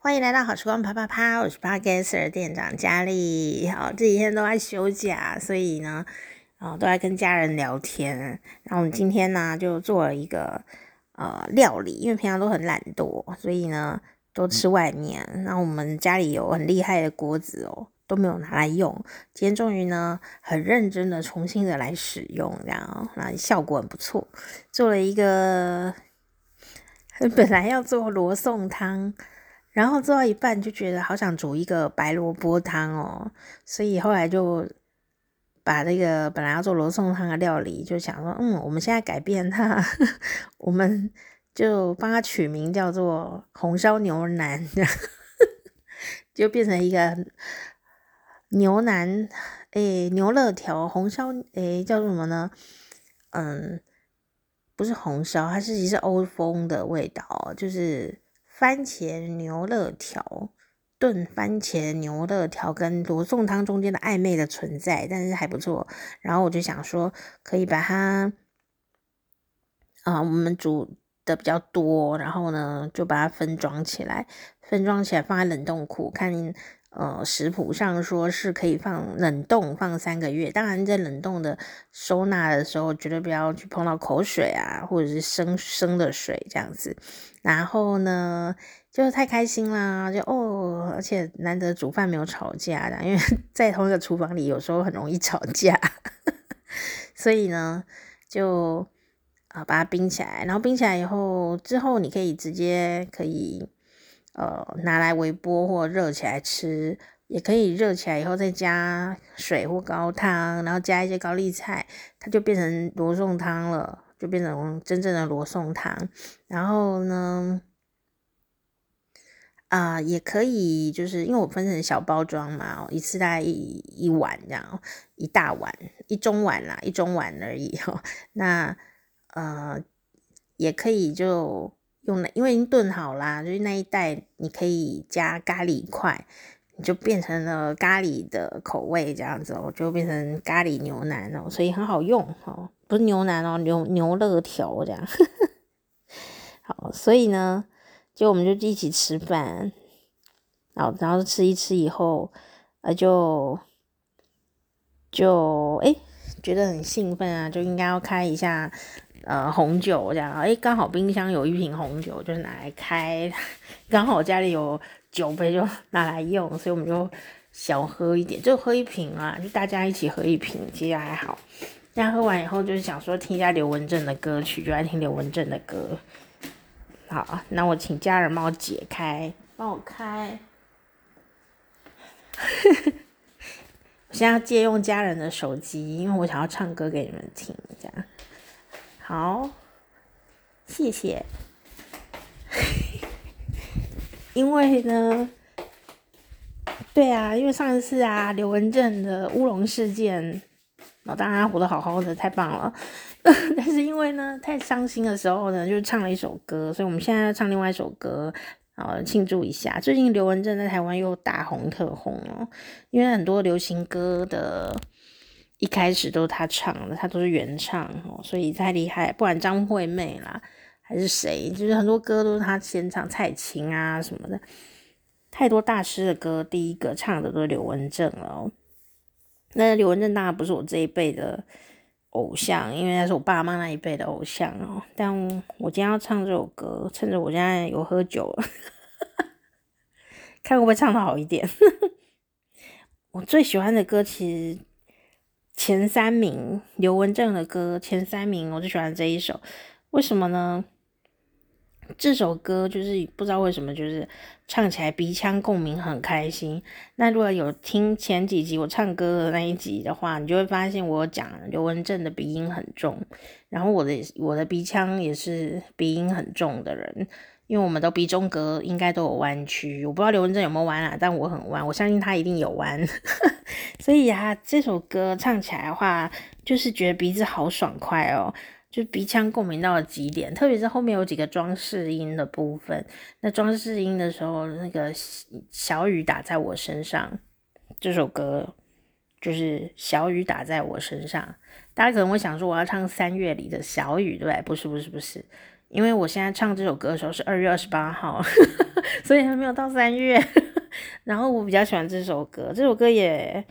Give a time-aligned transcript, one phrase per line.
[0.00, 3.68] 欢迎来到好时光啪啪啪，我是 p o d c a s e r 店长佳丽。
[3.68, 6.06] 好，这几天都在休假，所以呢，
[6.58, 8.16] 啊、都在跟家人聊天。
[8.62, 10.62] 然后我们今天呢，就做了一个
[11.16, 14.00] 呃料理，因为平常都很懒惰，所以呢，
[14.32, 15.28] 都吃外面。
[15.44, 18.94] 然后我们家里有很厉害的锅子哦，都没有拿来用。
[19.34, 24.28] 今天终于呢，很认真的重新的来使用，这样，那效果很不错。
[24.70, 25.92] 做了一个，
[27.34, 29.12] 本来要做罗宋汤。
[29.70, 33.30] 然后做到一半就觉得好想煮一个白萝卜汤哦，
[33.64, 34.66] 所以后来就
[35.62, 39.84] 把那个本来要做罗宋汤的料理，就想说，嗯，我们现在改变它，
[40.58, 41.12] 我们
[41.54, 44.66] 就帮它取名叫做红烧牛腩，
[46.34, 47.16] 就变成一个
[48.48, 49.28] 牛腩，
[49.72, 52.50] 诶，牛肋条红烧，诶，叫做什么呢？
[53.30, 53.80] 嗯，
[54.74, 58.22] 不是红烧，它是其实欧风的味道，就是。
[58.58, 60.52] 番茄牛肋条
[60.98, 65.86] 炖番茄牛肋条跟罗宋汤中间的暧昧的存在，但是还不错。
[66.20, 67.12] 然后我就想说，
[67.44, 68.32] 可以把它
[70.02, 74.26] 啊、我们煮的比较多，然后呢就把它分装起来，
[74.60, 76.52] 分装起来放在冷冻库，看。
[76.90, 81.58] 呃，食谱上说是可以放冷冻放三个月，当然在冷冻的
[81.92, 86.96] 收纳的时候，绝对不要去碰到口水啊，或者是生生的水这样子。
[87.42, 88.56] 然后呢，
[88.90, 93.18] 就太开心啦，就哦，而且难得煮饭没有吵架的，因为
[93.52, 95.78] 在同一个厨房里有时候很容易吵架，
[97.14, 97.84] 所以呢，
[98.26, 98.88] 就
[99.48, 103.68] 啊把它冰起来，然后冰起来以后，之后你可以直接可以。
[104.38, 111.84] 呃，拿来微波或热起来吃，也可以热起来以后再加水或高汤，然后加一些高丽菜，
[112.20, 116.08] 它就变成罗宋汤了，就变成真正的罗宋汤。
[116.46, 117.60] 然后呢，
[119.70, 124.80] 啊、也可以，就是因为我分成小包装嘛，一次大概一一碗这样，
[125.16, 125.74] 一大碗，
[126.06, 128.00] 一中碗啦，一中碗而已哈。
[128.34, 128.76] 那
[129.34, 129.82] 呃，
[130.56, 131.76] 也可以就。
[132.08, 136.26] 用，因为已经炖好啦，就是那一袋你可以加咖喱块，
[136.76, 145.06] 你就变成了咖喱的口味这样子哦，就变成咖喱牛腩哦，所以很好用哦，不是牛腩哦，牛牛肋条这样。
[146.64, 147.66] 好，所以呢，
[148.14, 149.70] 就我们就一起吃饭，
[150.72, 152.32] 然后然后吃一吃以后，
[152.80, 153.58] 呃，就
[155.10, 155.94] 就哎
[156.42, 158.72] 觉得很兴奋啊，就应该要开一下。
[159.24, 163.30] 呃，红酒这样，哎，刚好冰箱有一瓶红酒，就是拿来开。
[163.90, 164.80] 刚好家里有
[165.10, 167.10] 酒杯，就拿来用，所以我们就
[167.52, 171.38] 小喝一点，就喝一瓶啊，就大家一起喝一瓶，其实还好。
[171.94, 175.98] 大家喝完以后，就是想说听一下刘文正的歌曲，就爱听刘文正的歌。
[177.08, 180.38] 好，那我请家人帮我解开，帮我开。
[184.08, 188.04] 我现在要借用家人的手机，因为我想要唱歌给你们听，这样。
[189.08, 189.48] 好，
[190.66, 191.24] 谢谢。
[194.34, 195.30] 因为呢，
[196.92, 200.42] 对啊，因为上一次啊，刘文正的乌龙事件，
[201.04, 202.70] 老大他活得好好的，太棒了。
[203.56, 208.30] 但是因为呢，太伤心的时候呢，就唱了一首歌，所以我们现在要唱另外一首歌，
[208.76, 209.80] 好庆祝一下。
[209.80, 212.46] 最近刘文正在台湾又大红特红哦，
[212.90, 214.78] 因为很多流行歌的。
[215.58, 219.12] 一开始都是他唱的，他都是原唱哦，所以太厉害。
[219.12, 220.40] 不管张惠妹啦，
[220.80, 224.40] 还是谁，就是很多歌都是他先唱，蔡琴啊什么的，
[225.32, 228.50] 太多大师的歌，第一个唱的都是刘文正哦。
[229.54, 231.42] 那刘文正当然不是我这一辈的
[232.10, 234.80] 偶像，因为他是我爸妈那一辈的偶像哦。
[234.94, 235.12] 但
[235.58, 238.32] 我今天要唱这首歌，趁着我现在有喝酒，
[240.44, 241.48] 看会不会唱得好一点。
[243.10, 244.67] 我最喜欢的歌其实。
[245.58, 249.40] 前三名刘文正的歌前三名，我最喜欢这一首，
[249.90, 250.64] 为什么呢？
[251.96, 254.08] 这首歌就是不知道为什么，就是
[254.46, 256.62] 唱起来鼻腔共鸣很开心。
[256.94, 262.96] 那如果有听前几集我唱歌的那一集的话，你就会发现我讲刘文正的鼻音很重，
[263.48, 267.08] 然后我的我的鼻腔也是鼻音很重的人。
[267.48, 272.86] 因为我们都鼻中隔应该都有弯曲，我不知道刘文正有没有弯啊，但我很弯，我相信他一定有弯。
[273.80, 276.10] 所以啊，这首歌唱起来的话，
[276.44, 278.32] 就是觉得鼻子好爽快哦，
[278.70, 282.84] 就鼻腔共鸣到了极点，特别是后面有几个装饰音的部分。
[283.20, 284.92] 那装饰音的时候，那个
[285.50, 287.18] 小雨打在我身上，
[287.80, 288.54] 这首歌
[289.22, 291.34] 就是小雨打在我身上。
[291.72, 294.42] 大家可能会想说，我要唱三月里的小雨，对不对？
[294.42, 295.24] 不是，不是，不是。
[295.68, 298.22] 因为我现在唱这首歌的时候是二月二十八号，
[299.04, 300.18] 所以还没有到三月。
[301.04, 303.42] 然后我比较喜欢这首歌，这首歌也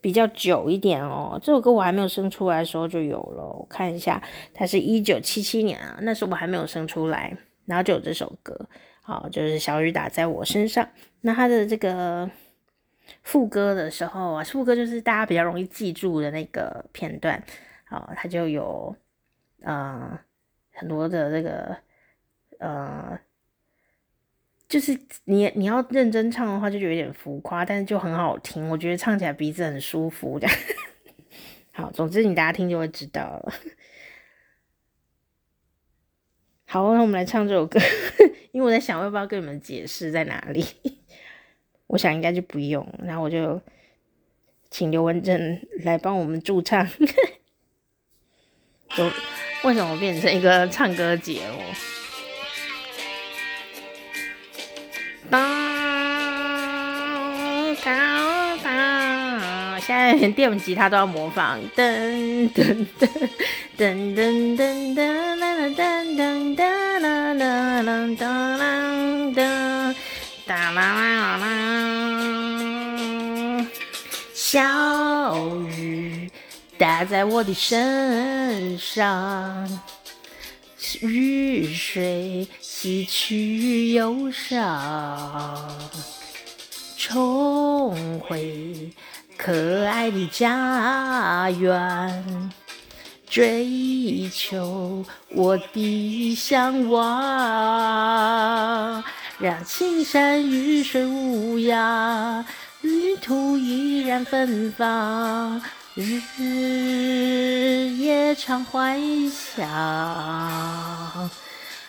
[0.00, 1.38] 比较久一点哦。
[1.42, 4.22] 这首歌我还没有生出来的时候就有了，我看一下，
[4.54, 7.36] 它是一九七七年啊，那时候我还没有生出来，
[7.66, 8.68] 然后就有这首歌。
[9.02, 10.88] 好，就是小雨打在我身上。
[11.20, 12.28] 那它的这个
[13.22, 17.42] 副歌的时候啊，副歌就是大家比较容易记住的那个片段。
[17.84, 18.94] 好，它就有
[19.62, 20.18] 呃
[20.82, 21.76] 很多的这个
[22.58, 23.18] 呃。
[24.68, 28.66] 就是你你要认真唱的话，就觉得有点浮夸，但是就很好听。
[28.70, 30.56] 我觉得唱起来鼻子很舒服这样。
[31.72, 33.52] 好，总之你大家听就会知道了。
[36.64, 37.78] 好，那我们来唱这首歌，
[38.52, 40.64] 因为我在想，要不要跟你们解释在哪里？
[41.88, 43.60] 我想应该就不用，然后我就
[44.70, 46.88] 请刘文正来帮我们驻唱。
[48.88, 49.04] 就
[49.62, 51.54] 为什么变成一个唱歌节哦？
[55.30, 55.40] 当
[57.84, 61.60] 当当，现在连电吉他都要模仿。
[61.76, 63.08] 噔噔噔
[63.78, 65.80] 噔噔噔噔噔
[66.16, 67.06] 噔噔噔
[67.38, 68.20] 噔噔噔
[69.34, 69.40] 噔，
[70.44, 71.44] 哒啦啦啦，
[74.34, 74.50] 小
[75.66, 75.71] 雨
[76.82, 79.80] 打在我的身上。
[81.00, 85.78] 雨水洗去忧伤，
[86.96, 88.90] 重回
[89.36, 92.50] 可爱的家园，
[93.30, 98.24] 追求我的向往，
[99.38, 102.44] 让青山绿水无恙，
[102.80, 105.62] 旅途依然芬芳。
[105.94, 106.22] 日
[107.98, 108.98] 夜常怀
[109.28, 109.68] 想，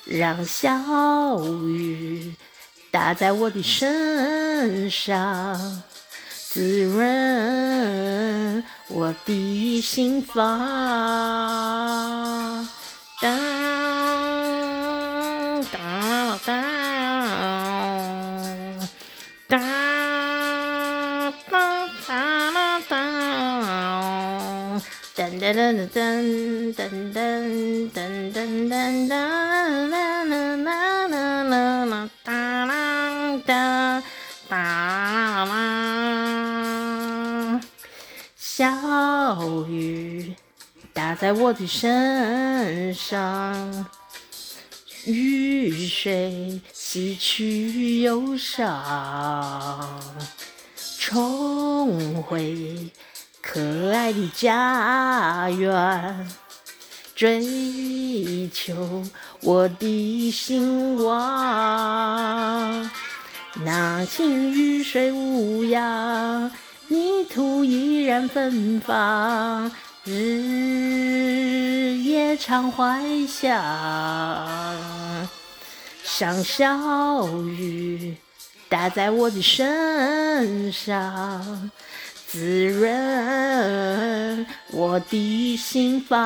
[0.03, 2.33] 让小雨
[2.91, 5.81] 打在我的身上，
[6.27, 10.59] 滋润我的心房。
[13.21, 13.31] 当
[15.71, 16.61] 当当
[19.47, 19.92] 当。
[25.53, 29.13] 噔噔噔噔噔噔噔噔噔啦
[29.85, 34.01] 啦啦啦啦啦啦啦
[34.49, 35.61] 啦，
[38.35, 38.65] 小
[39.67, 40.33] 雨
[40.91, 43.85] 打在我的身上，
[45.05, 50.01] 雨水洗去忧伤，
[50.97, 52.89] 重回。
[53.45, 56.27] 可爱的家园，
[57.13, 59.03] 追求
[59.41, 62.89] 我的心望。
[63.65, 66.49] 那清雨水无恙，
[66.87, 69.69] 泥土依然芬芳。
[70.05, 73.53] 日夜常怀想，
[76.01, 78.15] 像小雨
[78.69, 81.69] 打在我的身上。
[82.33, 86.17] 滋润我的心房。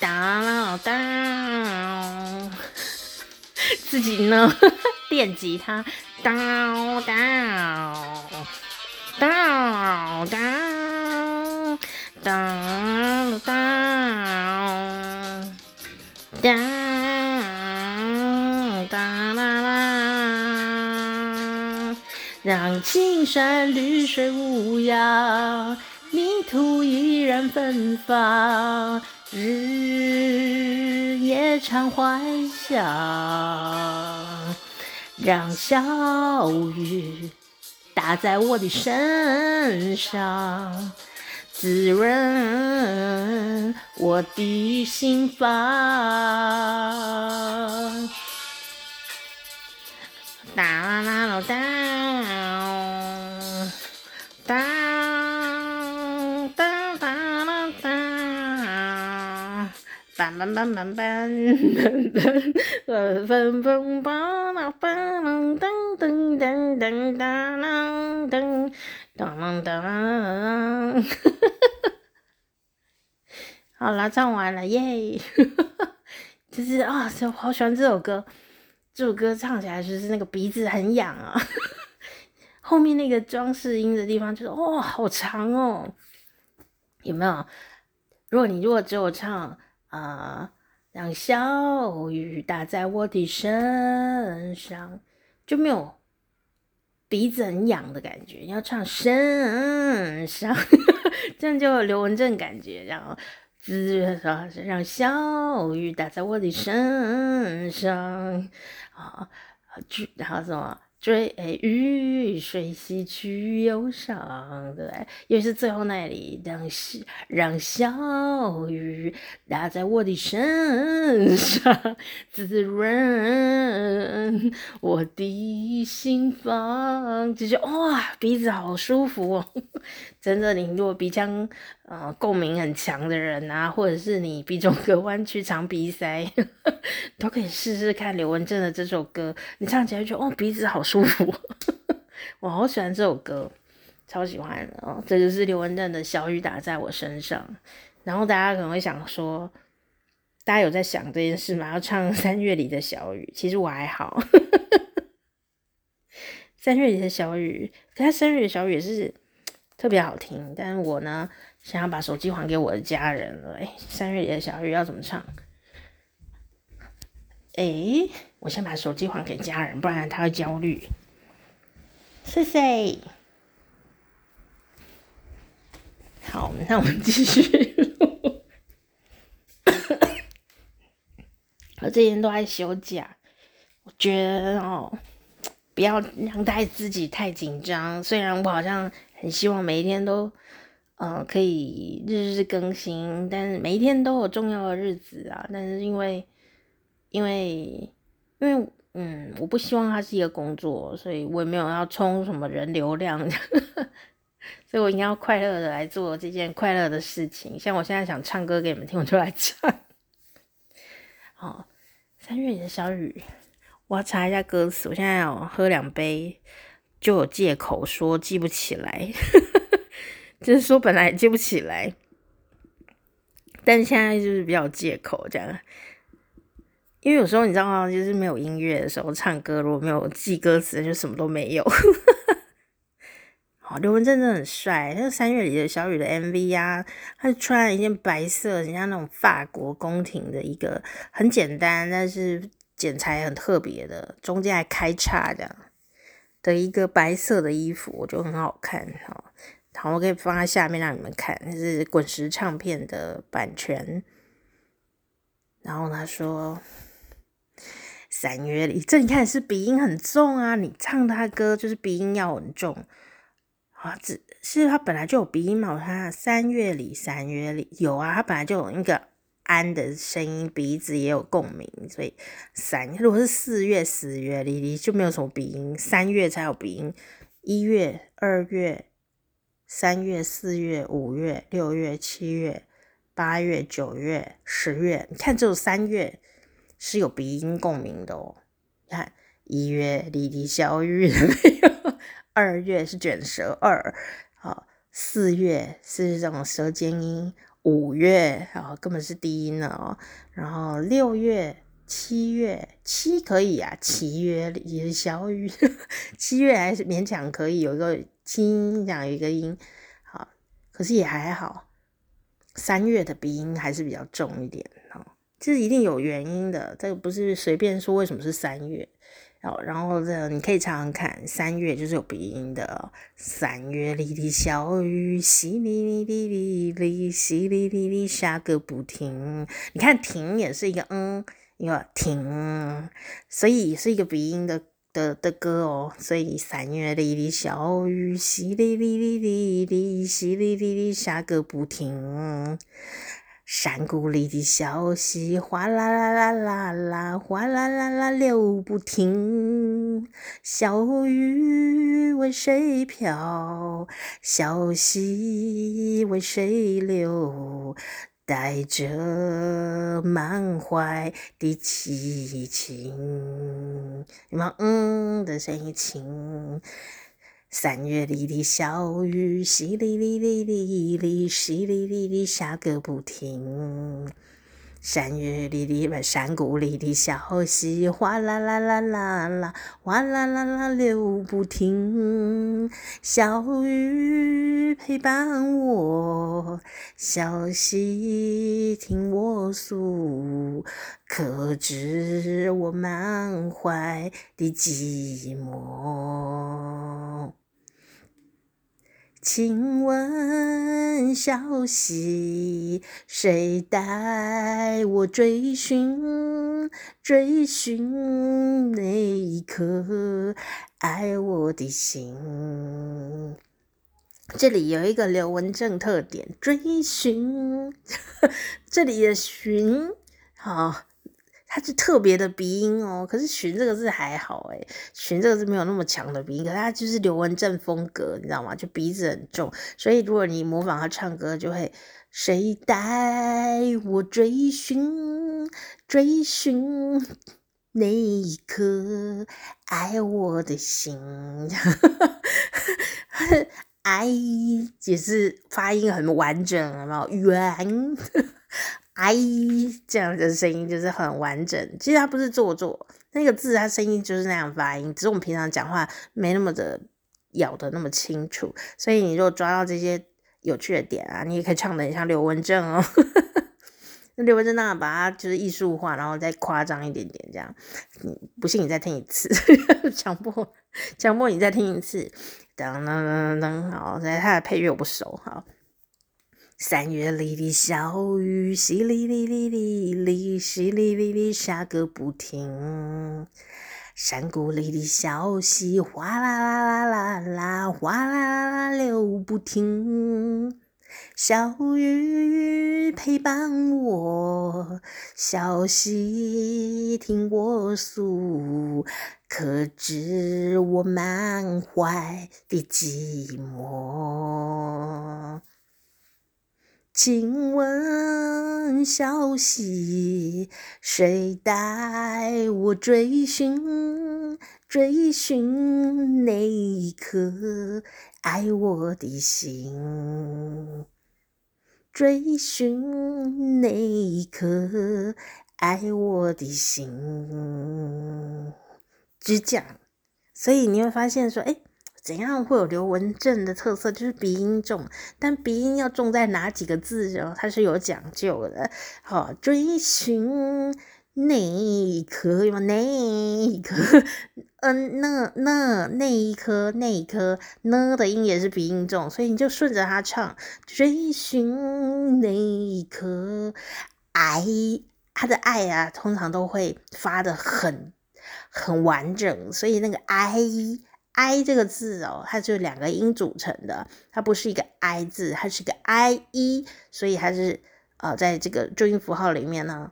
[0.00, 2.50] 当啷当，
[3.88, 4.52] 自己呢？
[5.08, 5.84] 电吉他。
[6.24, 7.94] 当当
[9.20, 11.86] 当当
[12.24, 13.40] 当
[16.42, 16.87] 当
[22.42, 25.76] 让青山绿水无恙，
[26.12, 29.02] 泥土依然芬芳，
[29.32, 32.20] 日夜常怀
[32.66, 32.84] 想。
[35.16, 37.28] 让小雨
[37.92, 40.92] 打在我的身上，
[41.52, 45.48] 滋润我的心房。
[50.54, 51.40] 哒啦啦啦
[54.46, 54.54] 哒，
[56.56, 57.04] 哒哒哒
[57.44, 57.86] 啦哒，
[60.16, 62.54] 梆梆梆梆梆梆梆，
[62.86, 64.82] 呃梆梆梆啦噔
[65.96, 66.02] 噔
[66.38, 67.22] 噔噔哒
[67.56, 68.72] 啷噔，
[69.16, 71.48] 当啷当啷，哈哈
[71.82, 71.92] 哈！
[73.78, 75.20] 好啦，唱完了耶！
[76.50, 78.24] 就是啊，我好喜欢这首歌。
[78.98, 81.40] 这首歌唱起来就是那个鼻子很痒啊，
[82.60, 85.94] 后面那个装饰音的地方就是、哦，好长哦，
[87.04, 87.46] 有没有？
[88.28, 90.50] 如果你如果只有唱啊、
[90.90, 94.98] 让小雨打在我的身上，
[95.46, 95.94] 就没有
[97.08, 98.46] 鼻子很痒的感觉。
[98.46, 100.52] 要唱身上，
[101.38, 102.82] 这样就有刘文正感觉。
[102.82, 103.16] 然后
[103.68, 104.18] 滋，
[104.64, 108.48] 让小雨打在我的身上，
[108.94, 109.28] 啊，
[110.16, 110.78] 然后什么？
[111.00, 111.32] 追
[111.62, 115.06] 雨水洗去忧伤，对？
[115.28, 116.98] 又是最后那里，让小
[117.28, 119.14] 让小雨
[119.48, 121.96] 打在我的身上，
[122.32, 127.32] 滋润我的心房。
[127.32, 129.44] 就是哇，鼻子好舒服！
[130.28, 131.48] 真的，你如果鼻腔
[131.86, 136.30] 呃共鸣很强的人啊，或者是你鼻中 隔弯曲、长鼻塞，
[137.16, 139.34] 都可以试试看刘文正的这首歌。
[139.56, 141.34] 你唱起来就觉哦，鼻子好舒服，
[142.40, 143.50] 我好喜欢这首歌，
[144.06, 145.02] 超喜欢哦。
[145.06, 147.40] 这就是刘文正的《小雨打在我身上》。
[148.04, 149.50] 然后大家可能会想说，
[150.44, 151.72] 大家有在想这件事吗？
[151.72, 154.22] 要唱三月里的小雨，其实我还好。
[156.60, 159.14] 三月里的小雨，可是三月里的小雨也是。
[159.78, 161.30] 特别好听，但是我呢，
[161.62, 163.54] 想要把手机还给我的家人了。
[163.54, 165.24] 哎，三月里的小雨要怎么唱？
[167.54, 168.08] 哎，
[168.40, 170.88] 我先把手机还给家人，不然他会焦虑。
[172.24, 172.98] 谢谢。
[176.24, 177.96] 好，那我们继续。
[181.80, 183.16] 我最近都在休假，
[183.84, 184.92] 我觉得哦，
[185.72, 188.02] 不要让太自己太紧张。
[188.02, 188.90] 虽然我好像。
[189.20, 190.30] 很希望每一天都，
[190.96, 195.48] 呃，可以日日更新，但是每一天都有重要的日子啊。
[195.52, 196.24] 但是因为，
[197.10, 197.92] 因为，
[198.38, 203.18] 因为，嗯，我不希望它是一个工作，所以我也没有要冲什么人流量，
[204.70, 207.58] 所以我应该要快乐的来做这件快乐的事情。
[207.58, 209.74] 像我现在想唱歌给你们听，我就来唱。
[211.34, 211.66] 好，
[212.18, 213.22] 三月的小雨，
[213.88, 214.88] 我要查一下歌词。
[214.88, 216.40] 我现在要喝两杯。
[217.00, 219.12] 就有借口说记不起来，
[220.40, 221.94] 就是说本来记不起来，
[223.64, 225.58] 但现在就是比较借口这样，
[227.00, 227.90] 因为有时候你知道吗？
[227.90, 231.64] 就是没有音乐的时候唱歌，如果没有记歌词，就什么都没有。
[233.60, 236.86] 好，刘文正真的很帅，那三月里的小雨的 MV 呀、啊，
[237.18, 245.56] 他穿了一件白色，人家那种法国宫廷的一个很简单，但是剪裁很特别的，中间还开叉这样。
[246.42, 249.24] 的一个白色的衣服，我觉得很好看哈。
[249.74, 254.02] 好，我可以放在下面让你们看，这是滚石唱片的版权。
[255.62, 256.60] 然后他说
[258.10, 262.86] ：“三月里，这你看是鼻音很重啊，你唱他歌就是鼻音要很重
[263.72, 263.96] 啊。
[264.02, 269.08] 只是他本来就有鼻音嘛，他三月里，三月里有啊，他本来就有一个。”
[269.48, 272.12] 安的声音，鼻子也有共鸣，所以
[272.52, 276.92] 三如果是四月、十月，里里就没有什么鼻音，三月才有鼻音。
[277.40, 278.84] 一月、二月、
[279.66, 282.64] 三月、四月、五月、六月、七月、
[283.14, 286.20] 八月、九月、十月，你看只有三月
[286.78, 288.36] 是有鼻音共鸣的哦。
[288.84, 289.12] 你看
[289.44, 291.98] 一月里里小雨没有，
[292.34, 293.94] 二月是卷舌二，
[294.34, 297.32] 好，四月是这种舌尖音。
[297.62, 299.98] 五月啊，根本是低音了哦。
[300.32, 303.76] 然后六月、七月，七可以啊。
[303.80, 305.50] 七月也是小雨，
[306.16, 309.56] 七月还是勉强可以有一个轻音，这样一个音，
[310.02, 310.28] 好，
[310.72, 311.68] 可是也还好。
[312.54, 315.06] 三月的鼻音还是比较重一点哦，
[315.38, 318.88] 这一定有原因的，这个不是随便说为什么是三月。
[319.42, 322.90] 哦然后这你可以常常看，三月就是有鼻音的。
[323.14, 329.46] 三月里的小雨，淅沥沥沥沥沥，淅沥沥沥下个不停。
[329.72, 331.24] 你看停也是一个嗯，
[331.56, 332.88] 一个停，
[333.28, 335.92] 所以是一个鼻音的的的歌哦。
[335.98, 342.58] 所以三月里的小雨，淅沥沥沥沥沥，淅沥沥沥下个不停。
[343.50, 350.06] 山谷里的小溪，哗啦啦啦啦啦，哗啦啦啦流不停。
[350.42, 353.88] 小雨为谁飘？
[354.20, 357.74] 小溪为谁流？
[358.26, 364.04] 带着满怀的凄情。
[364.28, 365.72] 有没有嗯的声音？
[365.72, 366.60] 情。
[367.50, 374.06] 三月里的小雨，淅沥沥沥沥沥，淅沥沥沥下个不停。
[374.90, 379.52] 山里的山谷里的小溪，哗啦啦啦啦啦，
[379.82, 382.70] 哗啦啦啦流不停。
[383.02, 386.58] 小雨陪伴我，
[386.96, 390.64] 小溪听我诉，
[391.06, 397.32] 可知我满怀的寂寞。
[399.20, 406.70] 请问小溪，谁带我追寻？
[407.02, 410.34] 追寻那一颗
[410.78, 413.36] 爱我的心。
[414.36, 417.72] 这里有一个刘文正特点，追寻。
[418.70, 419.90] 这里的寻，
[420.36, 420.87] 好。
[421.48, 428.54] 它是特别的鼻音哦，可是“寻”这个字还好诶，“寻”这个字没有那么强的鼻音，可是它就是刘文正风格，你知道吗？
[428.54, 431.72] 就鼻子很重，所以如果你模仿他唱歌，就会
[432.10, 435.48] 谁带我追寻，
[435.88, 437.00] 追寻
[437.72, 439.26] 那一颗
[439.66, 440.98] 爱我的心，
[443.82, 444.04] 爱
[444.84, 447.08] 也是发音很完整，有没有？
[447.30, 447.96] 圆。
[448.98, 449.14] 哎，
[449.86, 451.76] 这样的声音就是很完整。
[451.78, 456.80] 其实它不是做作，那个字它声音就是那样发音，只是我们平常讲话没那么的
[457.34, 458.52] 咬得那么清楚。
[458.76, 460.04] 所以你如果抓到这些
[460.40, 462.84] 有趣的点啊，你也可以唱得很像刘文正哦。
[464.16, 467.54] 那刘文正那样把它就是艺术化，然后再夸张一点点这样。
[468.02, 469.28] 你不信你再听一次，
[469.94, 470.52] 强迫
[470.98, 472.10] 强迫你再听一次。
[472.56, 475.44] 噔噔噔噔，好，现在他的配乐我不熟，好。
[476.60, 483.28] 三月里的小雨，淅沥沥沥沥沥，淅沥沥沥下个不停。
[483.94, 490.58] 山谷里的小溪，哗啦啦啦啦啦，哗啦啦啦流不停。
[491.14, 494.80] 小雨陪伴我，
[495.14, 498.84] 小溪听我诉，
[499.28, 505.40] 可知我满怀的寂寞。
[507.00, 510.50] 请问小溪，
[510.80, 514.36] 谁带我追寻？
[514.68, 517.84] 追寻那一颗
[518.22, 519.72] 爱我的心？
[521.92, 525.14] 追寻那一颗
[525.58, 526.92] 爱我的心？
[529.20, 529.64] 只讲，
[530.34, 531.67] 所以你会发现说，哎。
[532.02, 533.92] 怎样会有刘文正的特色？
[533.92, 534.86] 就是鼻音重，
[535.18, 537.34] 但鼻音要重在哪几个字哦？
[537.36, 538.70] 它是有讲究的。
[539.02, 540.74] 好，追寻
[541.12, 543.74] 那一颗，有那一颗，
[544.60, 553.52] 嗯，那那那一颗，那一颗，那的音也是鼻音重，所以你就顺着它唱，追寻那一颗
[554.12, 554.44] 爱，
[555.12, 557.92] 他的爱啊，通常都会发的很
[558.50, 560.38] 很完整，所以那个爱。
[561.20, 567.60] I 这个字哦，它就两个音组成的，它不是一个 I 字，它是个 I E，所以它是
[567.96, 569.90] 呃，在这个注音符号里面呢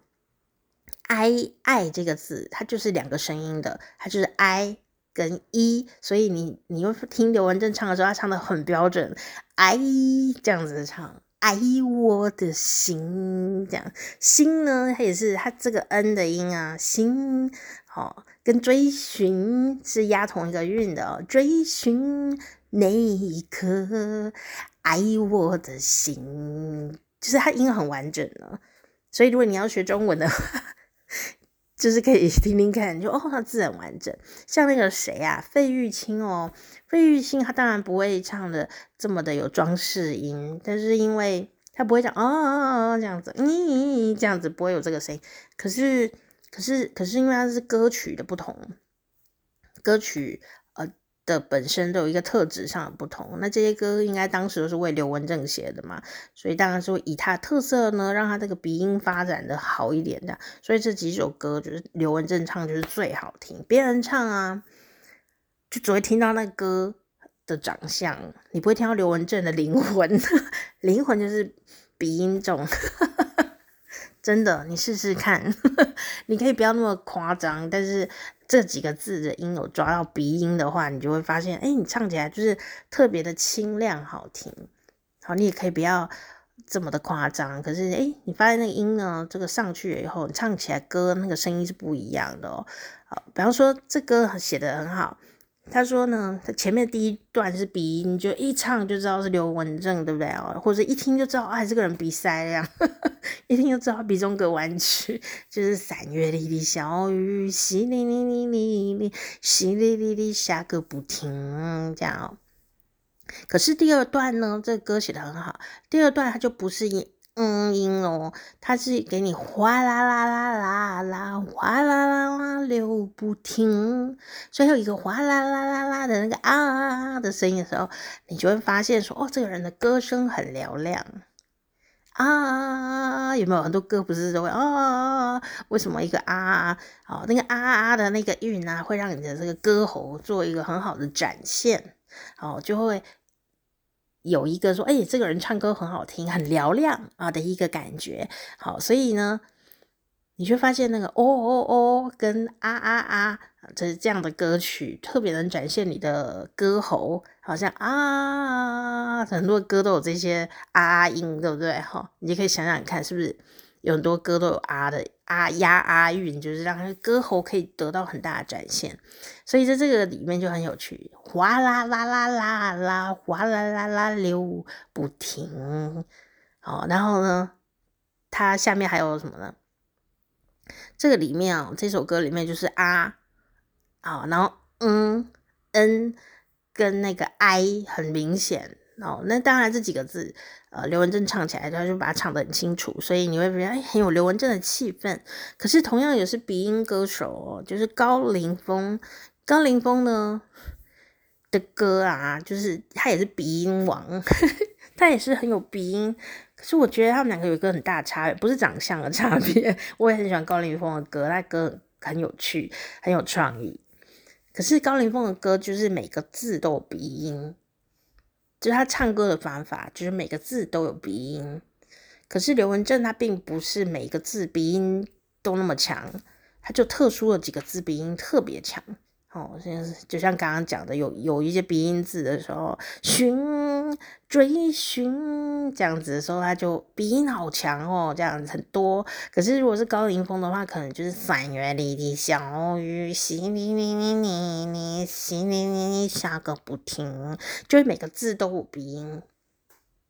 [1.08, 4.76] ，I I 这个字它就是两个声音的，它就是 I
[5.12, 9.16] 跟 E，所以你你又听刘文正唱的时候，他唱的很标准
[9.56, 9.76] ，I
[10.44, 17.50] 这样子唱，爱我的心这样，心呢，它也是它这个 N 的音啊，心。
[17.96, 21.22] 哦，跟追寻是押同一个韵的哦。
[21.26, 24.30] 追寻那一颗
[24.82, 24.98] 爱
[25.30, 28.60] 我的心，就是它音很完整的。
[29.10, 30.62] 所以如果你要学中文的话，
[31.74, 34.14] 就是可以听听看，就哦，它字很完整。
[34.46, 36.52] 像那个谁啊，费玉清哦，
[36.86, 45.20] 费玉清他当然不会唱的这么的有装饰音，但是因为他不会讲哦哦哦这样子，嗯，这样子不会有这个声音，
[45.56, 46.12] 可是。
[46.56, 48.56] 可是，可是因为它是歌曲的不同，
[49.82, 50.40] 歌曲
[50.72, 50.90] 呃
[51.26, 53.36] 的本身都有一个特质上的不同。
[53.42, 56.02] 那这些歌应该当时都是为刘文正写的嘛，
[56.34, 60.38] 所以当然是会以他的特色呢，让他这个鼻音发展的好一点的。
[60.62, 64.62] 所以这几首歌就是刘文正唱就是最好听，别人唱啊，
[65.68, 66.94] 就只会听到那歌
[67.44, 70.18] 的长相，你不会听到刘文正的灵魂，
[70.80, 71.54] 灵魂就是
[71.98, 72.66] 鼻音重。
[74.26, 75.54] 真的，你试试看，
[76.26, 78.10] 你可以不要那么夸张，但是
[78.48, 82.58] 这几个字的音有抓到鼻音的话，你就会发现，哎，你唱起来就是
[82.90, 84.52] 特别的清亮好听。
[85.22, 86.10] 好，你也可以不要
[86.66, 92.66] 这么的夸张，可是，哎，你发现那个音呢，这个上去了以后，你唱起来歌那个声音是不一样的哦。
[93.04, 95.18] 好，比方说这歌写得很好，
[95.68, 100.58] 他说呢，他前面第一段是鼻音，就一唱就知道是刘文正，对不对哦？
[100.62, 102.68] 或者一听就知道，哎，这个人鼻塞呀，
[103.48, 112.38] 一听就知道鼻中隔弯曲，就是三月里的小雨，淅沥沥沥沥沥，淅沥沥沥下个不停，这样。
[113.48, 115.58] 可是第二段呢，这歌写的很好，
[115.90, 117.06] 第二段它就不是音。
[117.38, 124.16] 嗯，音哦，它是给你哗啦啦啦啦啦，哗啦啦啦流不停，
[124.50, 127.90] 所以有一个哗啦啦啦啦的那个啊的声音的时候，
[128.28, 131.04] 你就会发现说，哦，这个人的歌声很嘹亮
[132.14, 135.42] 啊，有没有很多歌不是都会啊？
[135.68, 136.78] 为什么一个啊？
[137.06, 141.96] 哦，那个啊啊的那个韵啊，会让你的这个歌喉做一个很好的展现，
[142.40, 143.02] 哦，就会。
[144.26, 148.28] 有一个说，哎、这个人唱歌很好听，很嘹亮啊的一个感觉。
[148.58, 149.40] 好，所以呢，
[150.36, 153.38] 你就发现那个哦哦哦跟啊啊啊，
[153.76, 161.80] 这是这样的歌曲，特别能展现你的歌喉，好像啊，很多歌都有这些啊啊音，对不对？
[161.80, 163.38] 哈，你就可以想想看，是不是？
[163.82, 168.98] 有很多歌都有啊的啊押啊韵，就是让歌喉可以得到很大的展现，
[169.44, 176.04] 所以在这个里面就很有趣，哗啦啦啦啦啦，哗啦啦啦流不停。
[176.62, 177.52] 哦，然后呢，
[178.30, 179.54] 它下面还有什么呢？
[180.96, 183.18] 这个里面啊，这首歌里面就是啊，
[184.00, 185.30] 啊，然后嗯
[185.72, 186.14] 嗯
[186.72, 188.78] 跟那个 I 很明显。
[189.00, 190.34] 哦，那当然这几个字，
[190.70, 195.20] 呃，刘文正唱起来，他就把它唱得很清楚，所以你会觉得哎，很有刘文正的气氛。
[195.58, 198.98] 可是同样也是鼻音歌手哦，就是高凌风。
[199.44, 200.40] 高凌风呢
[201.50, 204.22] 的歌啊，就是他也是鼻音王，
[204.96, 206.16] 他也是很有鼻音。
[206.56, 209.76] 可是我觉得他们两个有一个很大差别，不是长相的差别。
[209.98, 213.78] 我也很喜欢高凌风的歌，他歌很有趣，很有创意。
[214.54, 217.54] 可是高凌风的歌就是每个字都有鼻音。
[218.66, 221.62] 就是他唱歌的方法，就是每个字都有鼻音。
[222.26, 225.06] 可是刘文正他并不是每个字鼻音
[225.40, 226.12] 都那么强，
[226.60, 228.82] 他就特殊的几个字鼻音特别强。
[229.36, 233.36] 哦，像就像刚刚讲的，有有一些鼻音字的时候，寻
[234.28, 239.04] 追寻这样子的时候，他就鼻音好强哦，这样子很多。
[239.30, 247.36] 可是如果是高音风的话，可能就是三月里的小雨，淅沥沥沥沥沥，淅沥沥沥下个不停，
[247.68, 249.22] 就是每个字都有鼻音，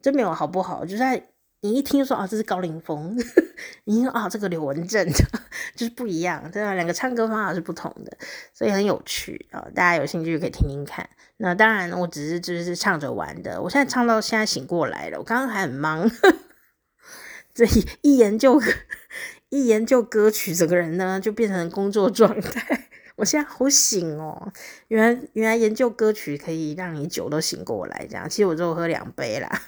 [0.01, 0.85] 这没有好不好？
[0.85, 1.27] 就是在。
[1.63, 3.17] 你一听说啊，这是高凌风，
[3.85, 5.07] 你说啊，这个刘文正
[5.75, 6.75] 就是不一样，对吧？
[6.75, 8.17] 两个唱歌方法是不同的，
[8.53, 9.61] 所以很有趣啊。
[9.75, 11.09] 大家有兴趣可以听听看。
[11.39, 13.61] 那当然，我只是就是唱着玩的。
[13.61, 16.09] 我现在唱到现在醒过来了，我刚刚还很忙，
[17.53, 17.65] 这
[18.03, 18.61] 一研究
[19.49, 22.89] 一研究歌曲，整个人呢就变成工作状态。
[23.17, 24.53] 我现在好醒哦，
[24.89, 28.29] 原来原来研究歌曲可以让你酒都醒过来，这样。
[28.29, 29.63] 其实我只有喝两杯啦。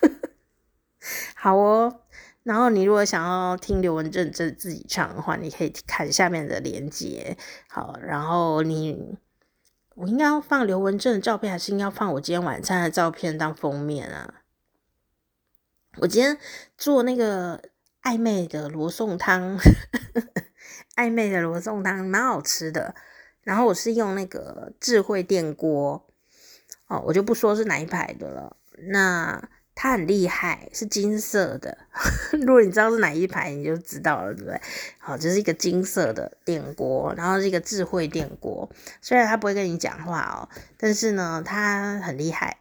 [1.35, 2.01] 好哦，
[2.43, 7.37] 然后你如果想要听刘文正自自己唱的话，你可以看下面的链接。
[7.69, 9.17] 好，然后你
[9.95, 14.43] 我应该要放刘文正的照片，还是应该要放我今天晚餐的照片当封面啊？
[15.99, 16.39] 我今天
[16.77, 17.63] 做那个
[18.03, 19.59] 暧昧的罗宋汤，
[20.97, 22.95] 暧昧的罗宋汤蛮好吃的。
[23.43, 26.07] 然后我是用那个智慧电锅，
[26.89, 28.57] 哦，我就不说是哪一排的了。
[28.91, 29.49] 那。
[29.81, 31.79] 它很厉害，是金色的。
[32.45, 34.61] 如果你知道是哪一排，你就知道了，对不对？
[34.99, 38.69] 好，这是一个金色的电锅，然后是一个智慧电锅。
[39.01, 42.59] 虽然它不会跟你讲话哦，但是呢，它很厉害。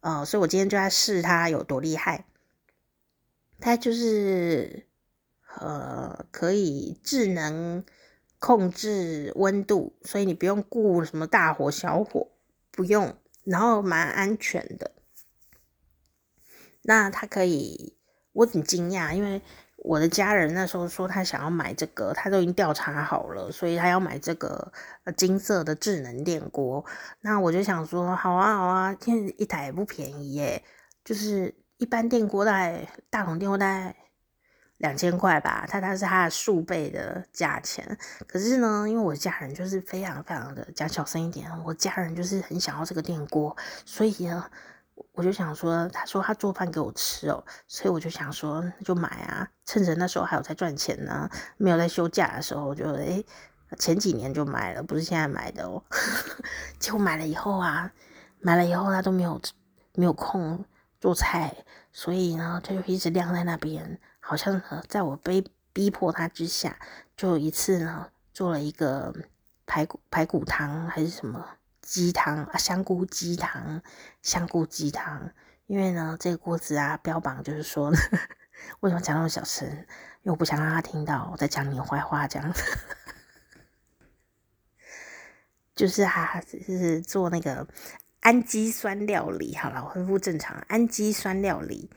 [0.00, 2.24] 呃，所以我今天就在试它有多厉害。
[3.60, 4.86] 它就是
[5.60, 7.84] 呃，可以智能
[8.40, 12.26] 控制温度，所以你不用顾什么大火小火，
[12.72, 14.90] 不用，然后蛮安全的。
[16.86, 17.96] 那他可以，
[18.32, 19.40] 我很惊讶，因为
[19.78, 24.70] 我的家人那时候说他想要买这个，他都已经调查好了，所以他要买这个
[25.16, 26.84] 金色的智能电锅。
[27.20, 30.62] 那我就想说，好啊好啊，现一台也不便宜耶，
[31.02, 33.96] 就是一般电锅大概大桶电锅大概
[34.76, 37.96] 两千块吧，它它是它的数倍的价钱。
[38.26, 44.50] 可是呢，因为我家人就是非常非常的讲小声一点，我家人就是很想要这个电锅，所以呢。
[45.12, 53.24] 我就想说，他说他做饭给我吃哦，所以我就想说，就买啊，趁着那时候还有在赚钱呢，没有在休假的时候，我就诶，
[53.78, 55.82] 前几年就买了，不是现在买的哦。
[56.78, 57.92] 结果买了以后啊，
[58.40, 59.40] 买了以后他都没有
[59.94, 60.64] 没有空
[61.00, 61.54] 做菜，
[61.92, 66.78] 所以呢，他就一直晾在那边，好像，在我被逼迫他之下，
[67.16, 69.14] 就一次呢，做了一个
[69.66, 71.44] 排骨排骨汤还是什么。
[71.84, 73.82] 鸡汤啊，香菇鸡汤，
[74.22, 75.30] 香菇鸡汤。
[75.66, 77.98] 因为呢，这个锅子啊，标榜就是说呢，
[78.80, 79.68] 为什么讲那么小声？
[79.68, 79.76] 因
[80.24, 82.62] 为我不想让他听到我在讲你坏话，这样子。
[85.74, 87.66] 就是啊，就是做那个
[88.20, 90.56] 氨基酸料理，好了，恢复正常。
[90.68, 91.90] 氨基酸料理，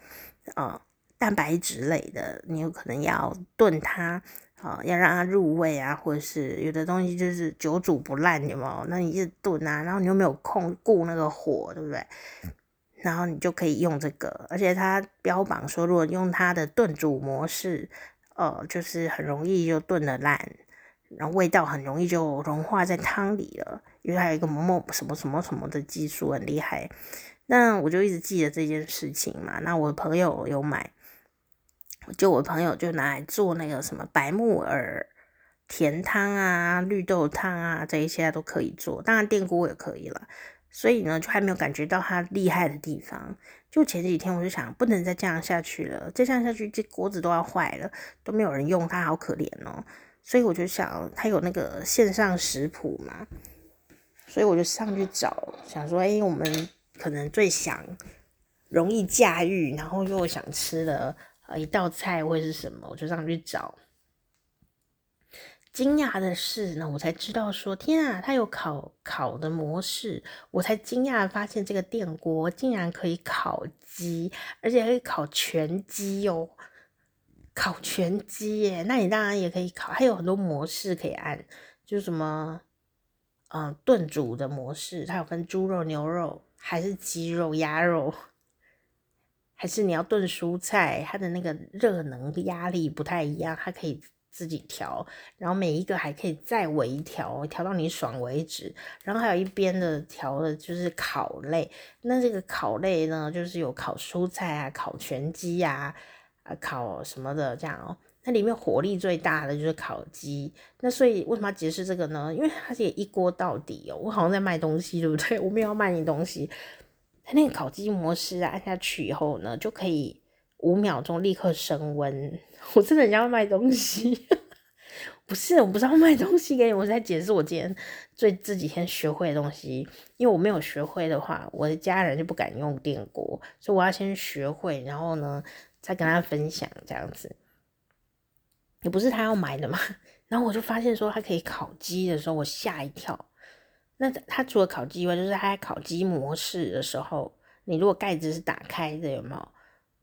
[0.55, 0.81] 呃，
[1.17, 4.21] 蛋白质类的，你有可能要炖它。
[4.59, 8.85] 好，要让它入味啊，或者是有的东西就是久煮不烂，有没有？
[8.89, 12.03] 那你一直炖啊，然后你又没有控顾那个火，对不对？
[12.95, 17.87] 然后你就可以用这个，而且它标榜说，如果用它的炖煮模式，
[18.35, 20.39] 呃，就是很容易就炖的烂，
[21.09, 26.89] 然后味道很容易就融化在汤里了，因为它有一个某某什么什么什么的技术很厉害。
[27.45, 29.59] 那我就一直记得这件事情嘛。
[29.59, 30.91] 那我的朋友有买。
[32.17, 35.05] 就我朋友就拿来做那个什么白木耳
[35.67, 40.27] 甜汤啊、绿豆汤啊，这一些都可以做，当然电锅也可以了。
[40.69, 43.35] 所以呢，就还没有感觉到它厉害的地方。
[43.71, 47.91] 就前几天我就想，不能再这样下去了，再这样下去，这锅子都要坏了，
[48.23, 49.83] 都没有人用它，好可怜哦。
[50.23, 53.25] 所以我就想，它有那个线上食谱嘛，
[54.27, 57.83] 所以我就上去找，想说，哎，我们可能最想
[58.69, 61.15] 容易驾驭，然后又想吃的。
[61.47, 62.87] 呃，一道菜会是什么？
[62.89, 63.77] 我就上去找。
[65.71, 70.23] 惊讶的是呢，我才知道说，天啊，它有烤烤的模式。
[70.49, 74.31] 我才惊讶发现，这个电锅竟然可以烤鸡，
[74.61, 76.49] 而且可以烤全鸡哦，
[77.53, 78.83] 烤全鸡耶！
[78.83, 81.45] 那你当然也可以烤，还有很多模式可以按，
[81.85, 82.59] 就什么，
[83.49, 88.13] 嗯，炖煮的模式，它有分猪肉、牛肉，还是鸡肉、鸭肉。
[89.57, 93.99] 还是你要炖蔬菜，它的那个热能压力不太一样，它可以
[94.31, 95.03] 自己调，
[95.35, 98.73] 然后每一个还可以再微调，调到你爽为止。
[99.03, 101.69] 然后还有一边的调的就是烤类，
[102.01, 105.91] 那这个烤类呢，就是有烤蔬菜啊，烤全鸡啊，
[106.43, 107.97] 啊烤什么的这样哦。
[108.23, 110.53] 那里面火力最大的就是烤鸡。
[110.81, 112.31] 那所以为什么要解释这个呢？
[112.31, 113.95] 因为它是一锅到底哦。
[113.95, 115.39] 我好像在卖东西，对不对？
[115.39, 116.47] 我没有要卖你东西。
[117.29, 120.21] 它那个烤鸡模式啊，按下去以后呢，就可以
[120.59, 122.39] 五秒钟立刻升温。
[122.73, 124.25] 我真的很像卖东西，
[125.27, 127.75] 不是，我不是要卖东西给你，我在解释我今天
[128.15, 129.85] 最这几天学会的东西。
[130.15, 135.43] 因为我没有学会的话，我的家人就不敢用电锅，所以我要先学会，然后呢，
[135.81, 137.35] 再跟他分享这样子。
[138.83, 139.77] 也不是他要买的嘛，
[140.29, 143.25] 然后我就发现说他可以烤鸡的时候，我吓一跳。
[143.99, 147.33] 那它除了烤鸡以外，就是它在烤鸡模式的时候，
[147.63, 149.47] 你如果盖子是打开的，有没有？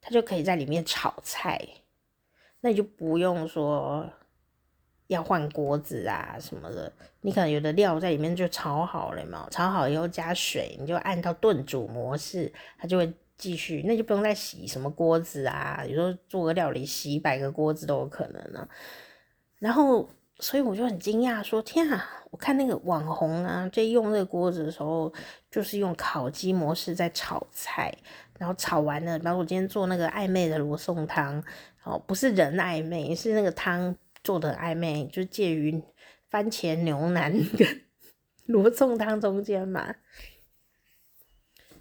[0.01, 1.61] 它就可以在里面炒菜，
[2.61, 4.05] 那你就不用说
[5.07, 6.93] 要换锅子啊什么的。
[7.21, 15.85] 你可能有的料在里面就炒好了嘛，炒好以后加水，你就按到炖煮模式，它就会继续，那就不用再洗什么锅子啊。
[15.87, 18.69] 有时候做个料理，洗一百个锅子都有可能呢。
[19.61, 20.11] 然后。
[20.41, 22.11] 所以我就很惊讶，说天啊！
[22.31, 25.13] 我看那个网红啊，在用这个锅子的时候，
[25.51, 27.97] 就是用烤鸡模式在炒菜，
[28.39, 31.43] 然后炒完了，比方说我今天做那个暧昧的罗宋汤，
[31.85, 35.81] 哦，不是人暧昧，是那个汤做的暧昧，就介于
[36.29, 37.83] 番茄牛腩跟
[38.47, 39.95] 罗宋汤中间嘛。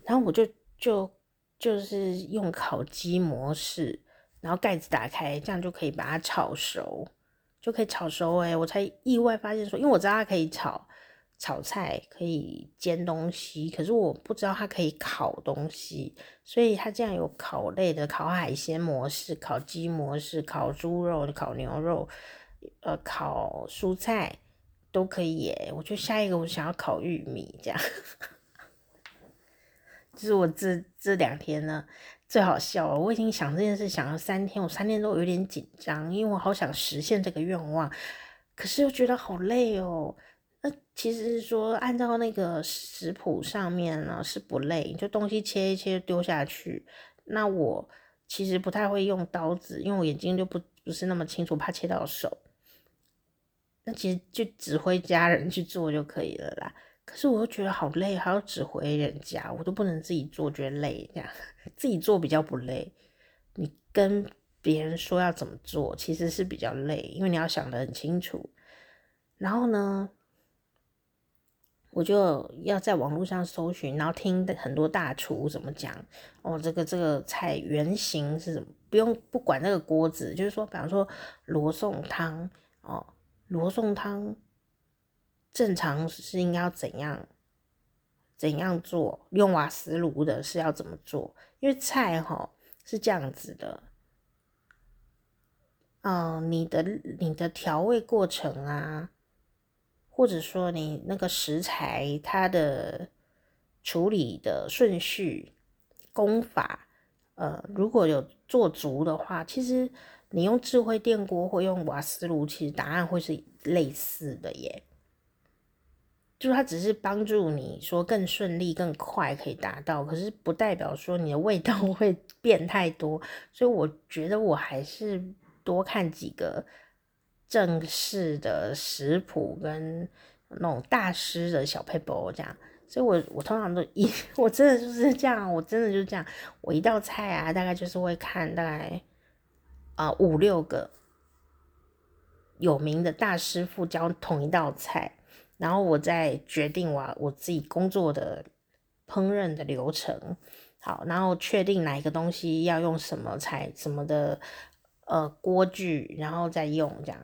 [0.06, 1.12] 然后我就就
[1.58, 4.00] 就是用烤鸡模式，
[4.42, 7.08] 然后盖子打开，这样就可以把它炒熟。
[7.64, 10.86] 就可以炒熟哎、欸，我才意外发现说，因为我知道它可以炒
[11.40, 22.06] 炒菜，可以煎东西，可是我不知道它可以烤东西，所以它这样有烤类的、烤海鲜模式、烤鸡模式、烤猪肉、烤牛肉，
[22.82, 24.40] 呃，烤蔬菜
[24.92, 25.72] 都可以耶、欸。
[25.72, 27.80] 我就下一个我想要烤玉米，这样，
[30.14, 31.86] 就是我这这两天呢。
[32.34, 37.88] 最好笑，我已经想这件事想了三天，我三天都有点紧张，因为我好想实现这个愿望，
[38.56, 40.16] 可是又觉得好累哦。
[40.64, 46.84] 那其实是说按照那个食谱上面呢是不累，就东西切一切丢下去。
[47.26, 47.88] 那我
[48.28, 52.36] 其实不太会用刀子，因为我眼睛就不不是那么清楚，怕切到手。
[53.84, 56.74] 那其实就指挥家人去做就可以了啦。
[57.06, 61.30] 可是我又觉得好累，还要指挥人家，我都不能自己做，觉得累这样。
[61.76, 62.94] 自己做比较不累，
[63.56, 64.26] 你跟
[64.62, 68.50] 别人说要怎么做，其实是比较累，因为你要想得很清楚。
[69.38, 70.10] 然后呢，
[71.90, 75.94] 我就要在网络上搜寻，然后听很多大厨怎么讲
[76.42, 78.68] 哦，这个这个菜原型是什么？
[78.90, 81.06] 不用不管那个锅子，就是说，比方说
[81.46, 82.50] 罗宋汤
[82.82, 83.06] 哦，
[83.48, 84.36] 罗宋汤
[85.54, 87.28] 正常是应该要怎样
[88.36, 91.36] 怎样做，用瓦斯炉的是要怎么做？
[91.60, 92.50] 因为菜哈
[92.84, 93.84] 是这样子的，
[96.02, 96.84] 嗯、你的
[97.20, 99.12] 你的调味过程啊，
[100.10, 103.10] 或者说你那个食材它的
[103.84, 105.54] 处理的顺序、
[106.12, 106.88] 功法，
[107.36, 109.90] 呃，如果有做足的话，其实
[110.32, 114.84] 你用智慧电锅或用瓦斯炉，其实答案会是类似的耶。
[116.44, 123.22] 就是它只是帮助你说更顺利、更快可以达到，可是不代表说你的味道 会变太多。
[123.54, 125.24] 所以我觉得我还是
[125.64, 126.66] 多看几个
[127.48, 130.06] 正式的食谱跟
[130.50, 132.58] 那种大师的小 paper 这样。
[132.90, 136.26] 所以我我通常都一 我真的就是这样，我真的就是这样。
[136.60, 139.02] 我一道菜啊，大概就是会看大概
[139.96, 140.90] 啊、五六个
[142.58, 145.10] 有名的大师傅教同一道菜。
[145.58, 148.44] 然后我再决定我我自己工作的
[149.08, 150.36] 烹饪的流程，
[150.80, 154.40] 好，然后确定哪一个东西要用什么材什么的
[155.06, 157.20] 呃锅具，然后再用这样。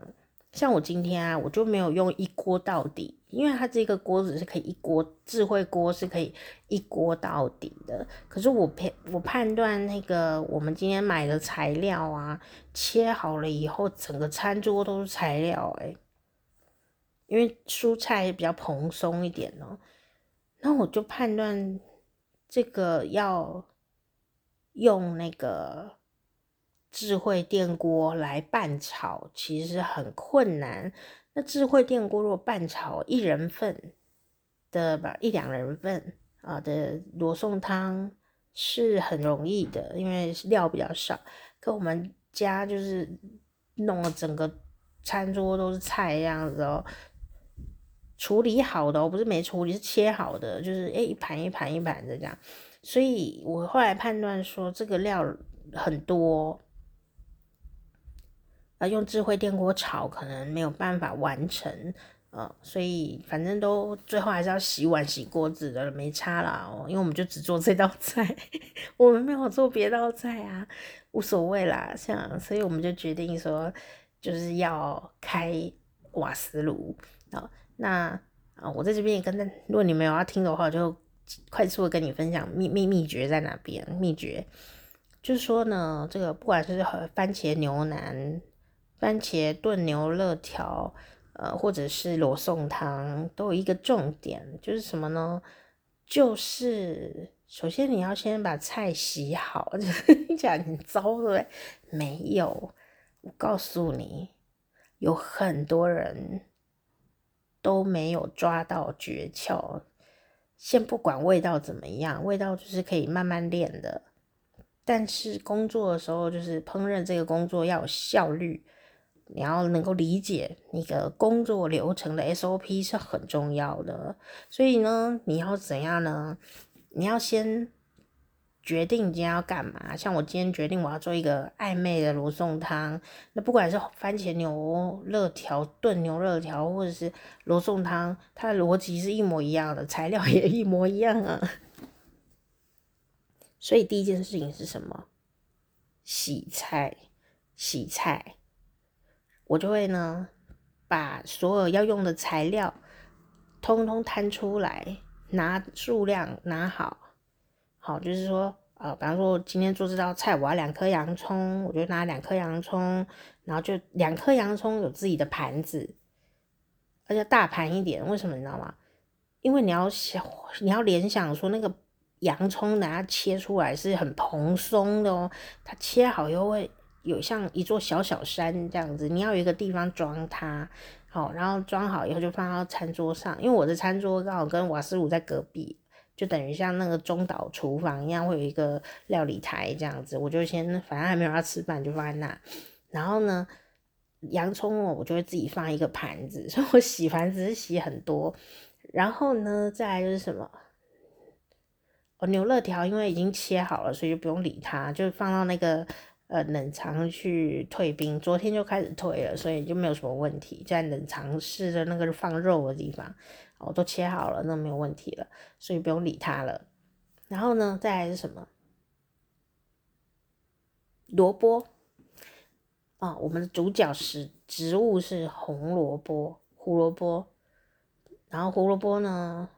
[0.52, 6.34] 像我今天啊，我就没有用一锅到底，因为它这个锅子是可以一锅，智慧锅是可以
[6.70, 8.06] 一锅到底的。
[8.28, 12.42] 可是我判我判断那个我们今天买的材料啊，
[12.74, 15.96] 切好了以后，整个餐桌都是材料，欸，
[17.30, 19.78] 因为蔬菜比较蓬松一点哦，
[20.60, 21.80] 那我就判断
[22.50, 23.63] 这个要
[24.74, 25.98] 用那个
[26.92, 30.92] 智慧电锅来拌炒，其实很困难。
[31.34, 33.94] 那智慧电锅如果拌炒一人份
[34.72, 38.12] 的吧，一两人份啊的罗宋汤
[38.54, 41.20] 是很容易的，因为料比较少。
[41.60, 43.08] 可我们家就是
[43.76, 44.52] 弄了整个
[45.04, 46.84] 餐桌都是菜这样子哦。
[48.20, 52.38] 处理好的，我不是没处理，是切好的，就是诶一盘一盘一盘的这样，
[52.84, 55.26] 所以我后来判断说这个料
[55.72, 56.60] 很多，
[58.78, 61.94] 啊，用智慧电锅炒可能没有办法完成，
[62.32, 68.36] 呃，所以反正都最后还是要洗碗洗锅子的，没差啦哦，因为我们就只做这道菜，
[68.98, 70.68] 我们没有做别道菜啊，
[71.12, 73.74] 无所谓啦，像所以我们就决定说
[74.20, 75.72] 就是要开
[76.12, 76.94] 瓦斯炉
[77.32, 77.50] 啊。
[77.82, 78.20] 那
[78.56, 80.94] 啊，我在这边也跟那，如果你们有要听的话，就
[81.50, 83.89] 快速的跟你分享秘秘秘诀在哪边。
[83.94, 84.46] 秘诀
[85.24, 88.42] 就是说呢，这个不管是番茄牛腩、
[88.98, 90.94] 番茄炖牛肋条，
[91.34, 95.42] 呃，或者是罗宋汤，都有一个重点，就是什么呢？
[96.06, 99.72] 就是首先你要先把菜洗好，
[100.28, 101.48] 听起来很糟，对不对？
[101.92, 102.74] 没有，
[103.22, 104.32] 我告诉你，
[104.98, 106.42] 有很多人。
[107.62, 109.82] 都没有抓到诀窍。
[110.58, 114.02] 先不管味道怎么样，味道就是可以慢慢练的。
[114.84, 118.65] 但是工作的时候，就是烹饪这个工作要有效率，
[119.28, 124.15] 你要能够理解那个工作流程的 SOP 是很重要的。
[124.50, 126.38] 所以呢，你要怎样呢？
[126.91, 127.72] 你要先。
[128.70, 129.98] 决定今天要干嘛？
[129.98, 133.02] 像我今天决定我要做一个暧昧的罗宋汤，
[133.34, 137.12] 那不管是番茄牛肉条炖牛肉条，或者是
[137.46, 141.42] 罗宋汤，它的逻辑是一模一样的，材料也一模一样啊。
[143.58, 145.06] 所以第一件事情是什么？
[146.04, 146.96] 洗菜，
[147.56, 148.36] 洗菜。
[149.46, 150.28] 我就会呢，
[150.88, 152.72] 把所有要用的材料
[153.62, 154.98] 通通摊出来，
[155.30, 156.98] 拿数量拿好。
[157.80, 163.06] 好，就是说，呃，比方说，今天做这道菜，我要两颗洋葱，我就拿两颗洋葱，
[163.44, 165.96] 然后就两颗洋葱有自己的盘子，
[167.06, 168.08] 而且大盘一点。
[168.08, 168.74] 为什么你知道吗？
[169.42, 170.26] 因为你要想，
[170.62, 171.70] 你要联想说，那个
[172.20, 175.30] 洋葱等下切出来是很蓬松的哦，
[175.65, 180.70] 它切好又会有像一座小小山这样子，你要有一个地方装它，
[181.10, 185.78] 好，然后装好以后就放到餐桌上，因为我的餐桌刚好跟瓦斯炉在隔壁。
[186.20, 190.18] 就等于像那个中岛厨房一样，会有一个料理台这样子。
[190.18, 192.38] 我就先，反正还没有要吃饭，就放在那。
[192.90, 193.48] 然后呢，
[194.32, 198.36] 洋葱，我就会自己放一个盘子， 所以我洗盘子是洗很多。
[198.92, 200.52] 然后呢，再来就是什么？
[202.18, 205.88] 哦，牛肋条因为已经切好了，所以就不用理它，就放到那个
[206.28, 208.20] 呃冷藏去退冰。
[208.20, 213.15] 昨天就开始退了，所以就没有什么问题，在冷藏室的那个放肉的地方。
[213.60, 215.28] 我都切好了，那没有问题了，
[215.60, 216.66] 所以不用理它了。
[217.28, 218.48] 然后呢，再来是什么？
[221.08, 221.68] 萝卜
[222.98, 227.28] 啊，我们的主角是植物是红萝卜、胡萝卜。
[228.30, 229.50] 然后胡萝卜呢，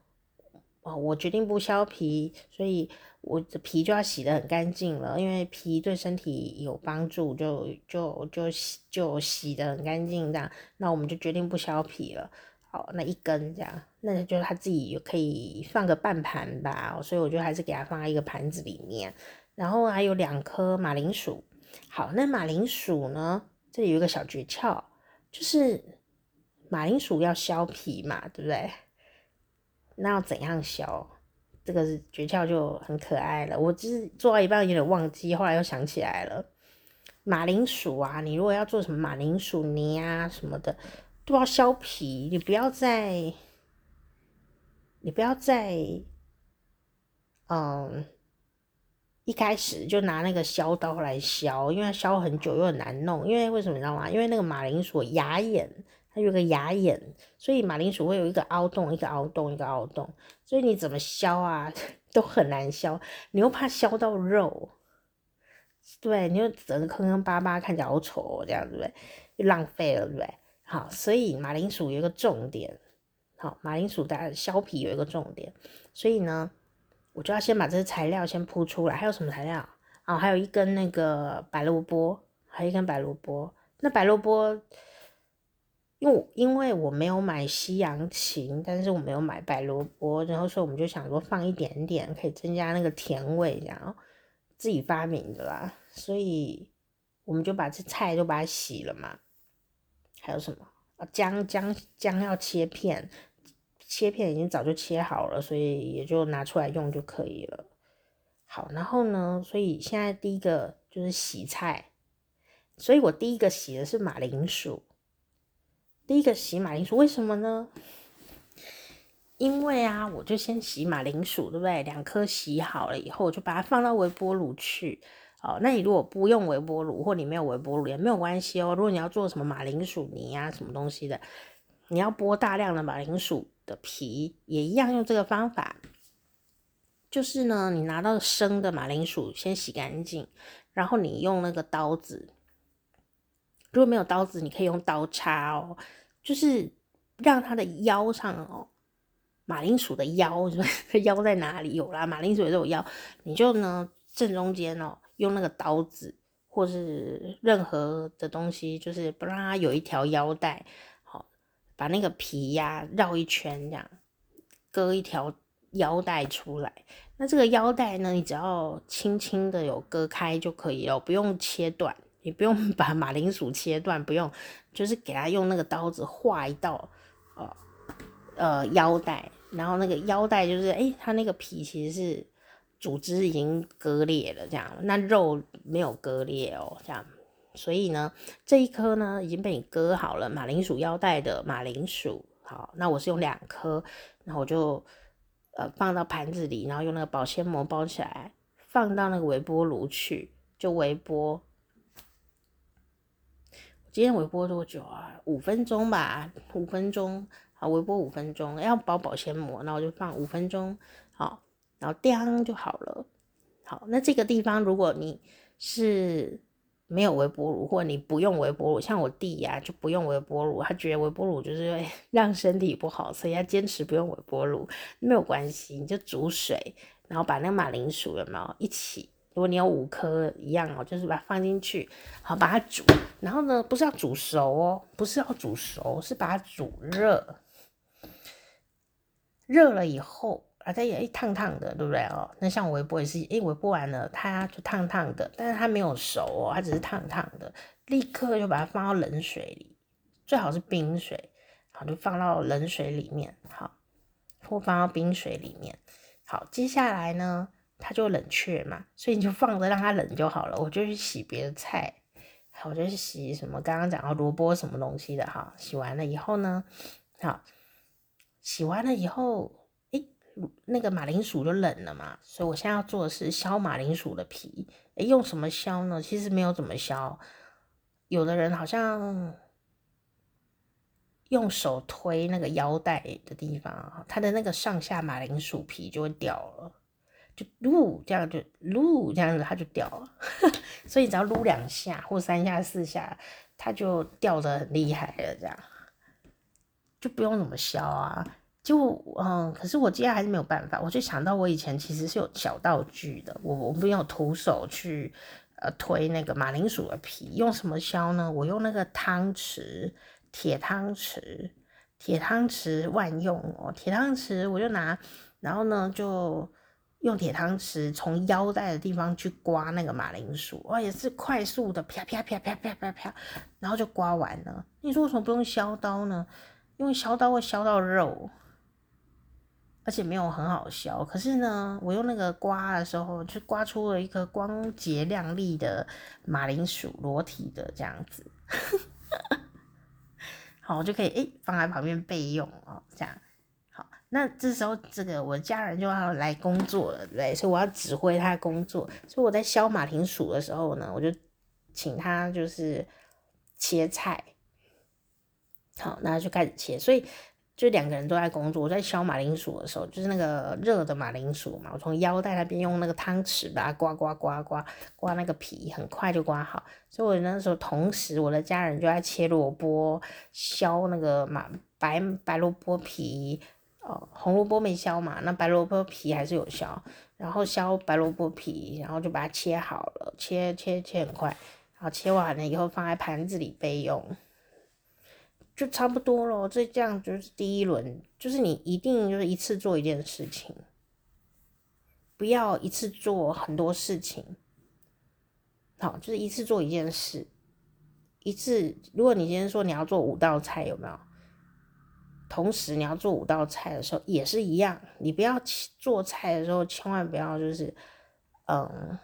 [0.82, 2.90] 哦，我决定不削皮，所以
[3.20, 10.50] 我的皮就要洗得很干净了，因为皮对身体有帮助，就就就洗就洗得很干净这样。
[10.78, 12.32] 那我们就决定不削皮了。
[12.72, 16.98] 好，那一根这样，那就是他自己可以放个半盘吧。
[17.04, 19.14] 所以我就还是给他放在一个盘子里面。
[19.56, 21.44] 然后还有两颗马铃薯。
[21.90, 23.44] 好，那马铃薯呢？
[23.74, 24.82] 这里有一个小诀窍，
[25.30, 25.84] 就是
[26.70, 28.72] 马铃薯要削皮嘛，对不对？
[29.96, 31.06] 那要怎样削？
[31.66, 33.60] 这个诀窍就很可爱了。
[33.60, 36.44] 我就是做到一半有点忘记，后来又想起来了。
[37.24, 40.76] 马铃薯啊，你如果要做什么马铃薯泥啊什么的，
[41.26, 42.30] 都要削皮。
[42.32, 43.34] 你不要再，
[45.02, 45.76] 你不要再，
[47.48, 48.06] 嗯，
[49.26, 53.28] 一开始就拿那个削刀来削，因为削很久又很难弄。
[53.28, 54.10] 因为为什么你知道吗？
[54.10, 55.70] 因为那个马铃薯牙眼。
[56.14, 57.02] 它有个牙眼，
[57.38, 60.14] 所以马铃薯会有一个凹洞，一个凹洞，一个凹洞，
[60.44, 61.72] 所以你怎么削啊，
[62.12, 63.00] 都很难削。
[63.32, 64.72] 你又怕削到肉，
[66.02, 68.94] 对，你又整个坑坑巴巴，看起来好丑哦，这样对不对？
[69.38, 70.34] 又浪费了，对不对？
[70.72, 72.80] 好，所以马铃薯有一个重点，
[73.36, 75.54] 好，马铃薯的削皮有一个重点，
[75.94, 76.50] 所以呢，
[77.12, 78.96] 我就要先把这些材料先铺出来。
[78.96, 79.68] 还有什么材料
[80.04, 80.18] 啊？
[80.18, 82.18] 还有一根那个白萝卜，
[82.48, 83.54] 还有一根白萝卜。
[83.82, 84.62] 那白萝卜。
[86.00, 93.94] 因为因为我没有买西洋芹，但是我没有买白萝卜，然后所以我们就想说放一点点，可以增加那个甜味，然后
[94.58, 96.72] 自己发明的啦，所以
[97.26, 99.20] 我们就把这菜都把它洗了嘛。
[100.22, 100.68] 还有什么
[100.98, 101.08] 啊？
[101.12, 103.10] 姜姜姜要切片，
[103.80, 107.66] 切片已经早就切好了，所以也就拿出来用就可以了。
[108.46, 111.92] 好，然后呢，所以现在第一个就是洗菜，
[112.78, 114.84] 所以我第一个洗的是马铃薯。
[116.06, 117.68] 第一个洗马铃薯，为什么呢？
[119.38, 121.82] 因为啊，我就先洗马铃薯，对不对？
[121.82, 125.02] 两颗洗好了以后，我就把它放到微波炉去。
[125.42, 128.76] 哦，那你如果不用微波炉，或你没有微波炉也没有关系哦。
[128.76, 131.20] 如果你要做什么马铃薯泥啊，什么东西的，
[131.88, 135.76] 你要剥大量的马铃薯的皮，也一样用这个方法。
[137.10, 140.28] 就是呢，你拿到生的马铃薯，先洗干净，
[140.74, 142.30] 然后你用那个刀子。
[143.72, 145.76] 如果没有刀子，你可以用刀叉哦。
[146.24, 146.72] 就是
[147.18, 148.68] 让它的腰上哦，
[149.46, 150.66] 马铃薯的腰是吧？
[151.04, 151.74] 腰在哪里？
[151.74, 152.86] 有啦，马铃薯也都有腰。
[153.24, 156.16] 你就呢正中间哦，用那个刀子
[156.48, 160.66] 或是任何的东西，就是不让它有一条腰带。
[161.04, 161.26] 好，
[161.76, 163.90] 把那个皮呀绕一圈，这样
[164.72, 165.32] 割一条
[165.74, 166.74] 腰带出来。
[167.18, 171.96] 那这个腰带呢，你只要轻轻的有割开就可以了，不用切断。
[172.24, 174.32] 你不用 把马铃薯切断，不用，
[174.74, 176.90] 就是给它用那个刀子划一道，
[177.36, 177.58] 呃
[178.36, 182.28] 呃腰带，然后那个腰带就是，哎、欸，它那个皮其实是
[182.82, 187.06] 组织已经割裂了，这样，那肉没有割裂哦，这样，
[187.54, 188.12] 所以呢，
[188.44, 193.84] 这一颗呢已经被你割好了，马铃薯腰带的马铃薯，好，那我是用两颗，
[194.26, 194.84] 然后我就
[195.52, 201.40] 呃放到盘子里，然后用那个保鲜膜包起来，放到那个微波炉去，就微波。
[203.92, 205.22] 今天微波多久啊？
[205.26, 207.28] 五分钟吧，五分钟。
[207.54, 210.76] 好，微波五分钟，要包保鲜膜，那我就放五分钟。
[211.12, 211.44] 好，
[211.82, 213.06] 然后叮就好了。
[213.64, 215.20] 好，那这个地方如果你
[215.58, 216.40] 是
[216.86, 224.70] 没有微波炉，或你不用微波炉，像我弟呀、就不用微波炉，他觉得微波炉就是会 让身体不好，所以他坚持不用微波炉。
[225.00, 226.76] 没有关系，你就煮水，
[227.08, 229.10] 然后把那个马铃薯有没有一起？
[229.34, 231.90] 如果你有五颗一样哦，就是把它放进去，
[232.22, 232.84] 好，把它煮。
[233.22, 237.26] 然后呢，不是要煮熟哦，不是要煮熟，是把它煮热。
[239.46, 242.30] 热了以后啊，它也一烫烫的，对不对哦？
[242.40, 247.54] 那像我微波也是，因为微波完了，它就烫烫的，但是它没有熟哦，它只是烫烫的。
[247.88, 249.76] 立刻就把它放到冷水里，
[250.26, 251.32] 最好是冰水，
[251.72, 253.72] 好，就放到冷水里面，好，
[254.48, 255.78] 或放到冰水里面。
[256.24, 257.50] 好，接下来呢？
[257.84, 260.56] 它就冷却嘛，所以你就放着让它冷就好了。
[260.58, 261.92] 我就去洗别的菜，
[262.64, 265.52] 我就去洗什么刚刚讲到萝卜什么东西的哈。
[265.58, 266.64] 洗完了以后呢，
[267.20, 267.42] 好，
[268.40, 269.61] 洗完了以后，
[270.66, 274.68] 那个马铃薯就冷了嘛，所以我现在要做的是削马铃薯的皮。
[274.96, 276.02] 诶，用什么削呢？
[276.02, 277.20] 其实没有怎么削，
[278.08, 279.34] 有的人好像
[281.30, 286.72] 用手推那个腰带的地方，它的那个上下马铃薯皮就会掉了。
[287.34, 290.12] 就撸这样就撸这样子，它就掉了。
[290.86, 293.18] 所以只要撸两下或三下四下，
[293.58, 295.36] 它就掉得很厉害了。
[295.40, 295.58] 这样
[297.00, 298.24] 就不用怎么削啊。
[298.64, 305.12] 就嗯，可是我接下来还是没有办法，我就想到我以前其实是有小道具的，我我不用徒手去
[305.56, 308.32] 呃推那个马铃薯的皮，用什么削呢？
[308.32, 309.92] 我用那个汤匙，
[310.32, 311.50] 铁汤匙，
[311.98, 314.96] 铁汤匙万用哦，铁汤匙我就拿，
[315.40, 316.48] 然后呢就
[317.00, 323.16] 用铁汤匙从腰带的地方去刮那个马铃薯，哇，也是快速的啪啪啪啪啪啪啪，
[323.58, 324.64] 然后就刮完了。
[324.82, 326.28] 你说为什么不用削刀呢？
[326.78, 328.30] 因为削刀会削到肉。
[329.84, 335.86] 而且没有很好削，可是呢，我用那个刮的时候，就刮出了一颗光洁亮丽的
[336.24, 338.24] 马铃薯，裸体的这样子，
[340.62, 343.18] 好，我就可以诶、放在旁边备用哦，这样
[343.72, 343.84] 好。
[344.10, 347.36] 那这时候这个我家人就要来工作了，对对？
[347.36, 351.12] 所以我要指挥他工作，所以我在削马铃薯的时候呢，我就
[351.74, 352.88] 请他就是
[353.58, 354.24] 切菜，
[355.80, 357.04] 好，那就开始切，所以。
[357.62, 366.64] 就两个人都在工作，我在削马铃薯的时候，就是那个热的马铃薯嘛，我从腰带那边用那个汤匙把它刮刮刮刮刮那个皮，很快就刮好。
[366.90, 370.02] 所以我那时候同时，我的家人就在切萝卜、
[370.32, 373.40] 削那个马白白萝卜皮，
[373.82, 376.68] 哦，红萝卜没削嘛，那白萝卜皮还是有削，
[377.16, 381.30] 然后削白萝卜皮，然后就把它切好了，切切切很快，
[381.76, 384.04] 然后切完了以后放在盘子里备用。
[385.62, 390.56] 就差不多咯，这这样就是第一轮，就是你一定就是一次做一件事情，
[392.18, 394.26] 不要一次做很多事情。
[395.78, 397.28] 好，就是一次做一件事，
[398.24, 398.76] 一次。
[398.92, 401.00] 如果你今天说你要做五道菜，有没有？
[402.28, 405.40] 同时你要做五道菜的时候也是一样，你不要
[405.78, 407.72] 做菜的时候千万不要就是，
[408.46, 408.98] 嗯。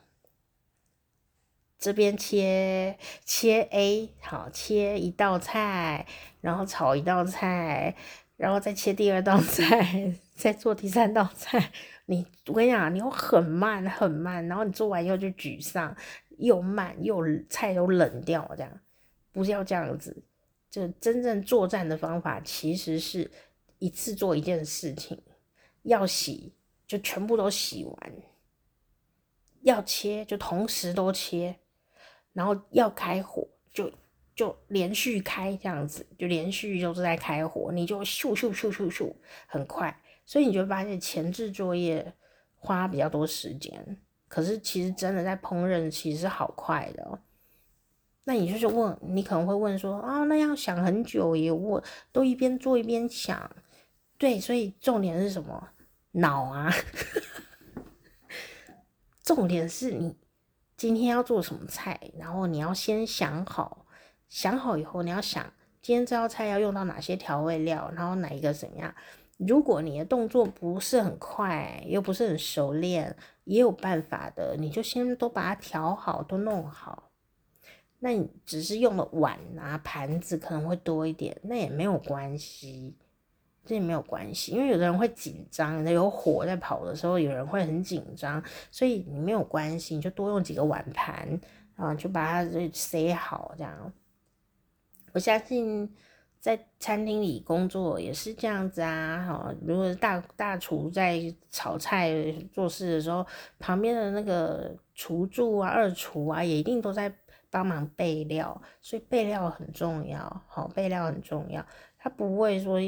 [1.80, 6.06] 这边切切 A 好，切一道菜，
[6.42, 7.96] 然后炒一道菜，
[8.36, 11.72] 然后再切第二道菜， 再做第三道菜。
[12.08, 15.96] 你我跟你讲，你又很慢很慢，然后你做完以后就沮丧，
[16.38, 18.80] 又慢又菜都冷掉，这样
[19.32, 20.24] 不是要这样子。
[20.72, 23.30] 就真正作战的方法，其实是
[23.78, 25.22] 一次做一件事情，
[25.84, 26.54] 要洗
[26.88, 28.14] 就全部都洗完，
[29.62, 31.60] 要切就同时都切。
[32.38, 33.92] 然后要开火，就
[34.36, 39.12] 就连续开这样子，就连续就是在开火，你就咻咻咻咻咻，
[39.48, 42.14] 很快，所以你就发现前置作业
[42.54, 47.20] 花比较多时间，可是其实真的在烹饪其实是好快的。
[48.26, 53.50] 那你就是问，你可能会问说啊，那要想很久耶，我都一边做一边想，
[54.20, 55.70] 对，所以重点是什么？
[56.12, 56.72] 脑啊，
[59.26, 60.16] 重点是你。
[60.78, 63.88] 今天要做什么菜，然后你要先想好，
[64.30, 65.44] 想好以后你要想
[65.82, 68.94] 今天这道菜要用到哪些调味料，然后哪一个怎样。
[69.38, 73.16] 如果你的动作不是很快，又不是很熟练，
[73.46, 77.10] 也有办法的，你就先都把它调好，都弄好。
[78.00, 82.96] 那你只是用了碗啊盘子可能会多一点，那也没有关系。
[83.68, 88.42] 这也没有关系，因为有的人会紧张，有火在跑的时候，有人会很紧张，
[88.72, 91.38] 所以你没有关系，你就多用几个碗盘
[91.76, 93.92] 啊，就把它塞好这样。
[95.12, 95.94] 我相信
[96.40, 99.26] 在餐厅里工作也是这样子啊。
[99.26, 102.14] 好，如果大大厨在炒菜
[102.54, 103.26] 做事的时候，
[103.60, 107.14] 旁边的那个厨助啊、二厨啊，也一定都在
[107.50, 110.42] 帮忙备料，所以备料很重要。
[110.48, 111.66] 好，备料很重要，
[111.98, 112.80] 他不会说。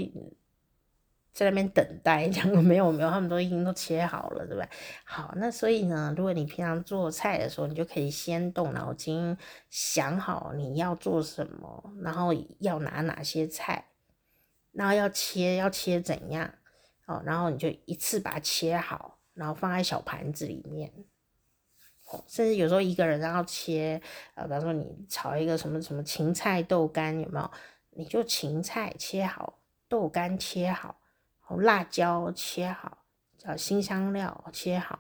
[1.46, 4.70] 在那边等待， 这样没有没有，他们都已经都切好了，对不对？
[5.06, 9.38] 好，那所以呢，如果你平常做菜的时候，你就可以先动脑筋，
[9.70, 13.86] 想好你要做什么，然后要拿哪些菜，
[14.74, 16.54] 然后要切要切怎样，
[17.06, 20.92] 哦，然后你就一次把它切好，然后放在小盘子里面。
[22.28, 24.02] 甚至有时候一个人然后切，
[24.34, 27.52] 呃，比方说你炒一个什么什么芹菜豆干，有没有？
[27.92, 30.99] 你就芹菜切好，豆干切好。
[31.58, 33.00] 辣椒切好，
[33.38, 35.00] 叫辛香料切好，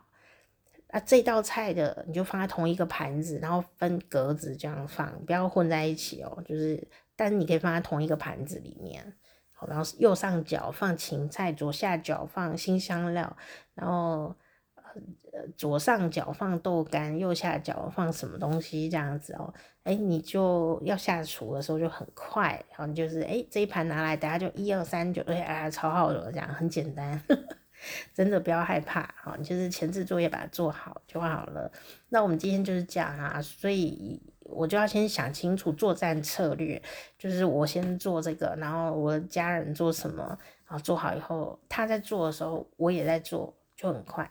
[0.89, 6.43] 啊，这道菜的你就放在同一个盘子，然后分格子这样放，不要混在一起哦。
[6.45, 9.15] 就是，但是你可以放在同一个盘子里面，
[9.51, 13.37] 好，然后右上角放芹菜，左下角放辛香料，
[13.73, 14.35] 然后
[15.31, 19.53] 呃左上角放豆干，右下角放什么东西这样子哦。
[19.89, 27.19] 哎，你就要下厨的时候就很快，然后你就是哎，这一盘拿来，等下就一二三就哎哎，炒好了，这样很简单，
[28.13, 31.71] 真的不要害怕，你就是前置作业把它做好就好了。
[32.09, 36.79] 那我们今天就是这样啊，所以我就要先想清楚作战策略，
[37.17, 40.23] 就是我先做这个，然后我的家人做什么，
[40.67, 44.29] 然后做好以后，他在做的时候，我也在做，就很快。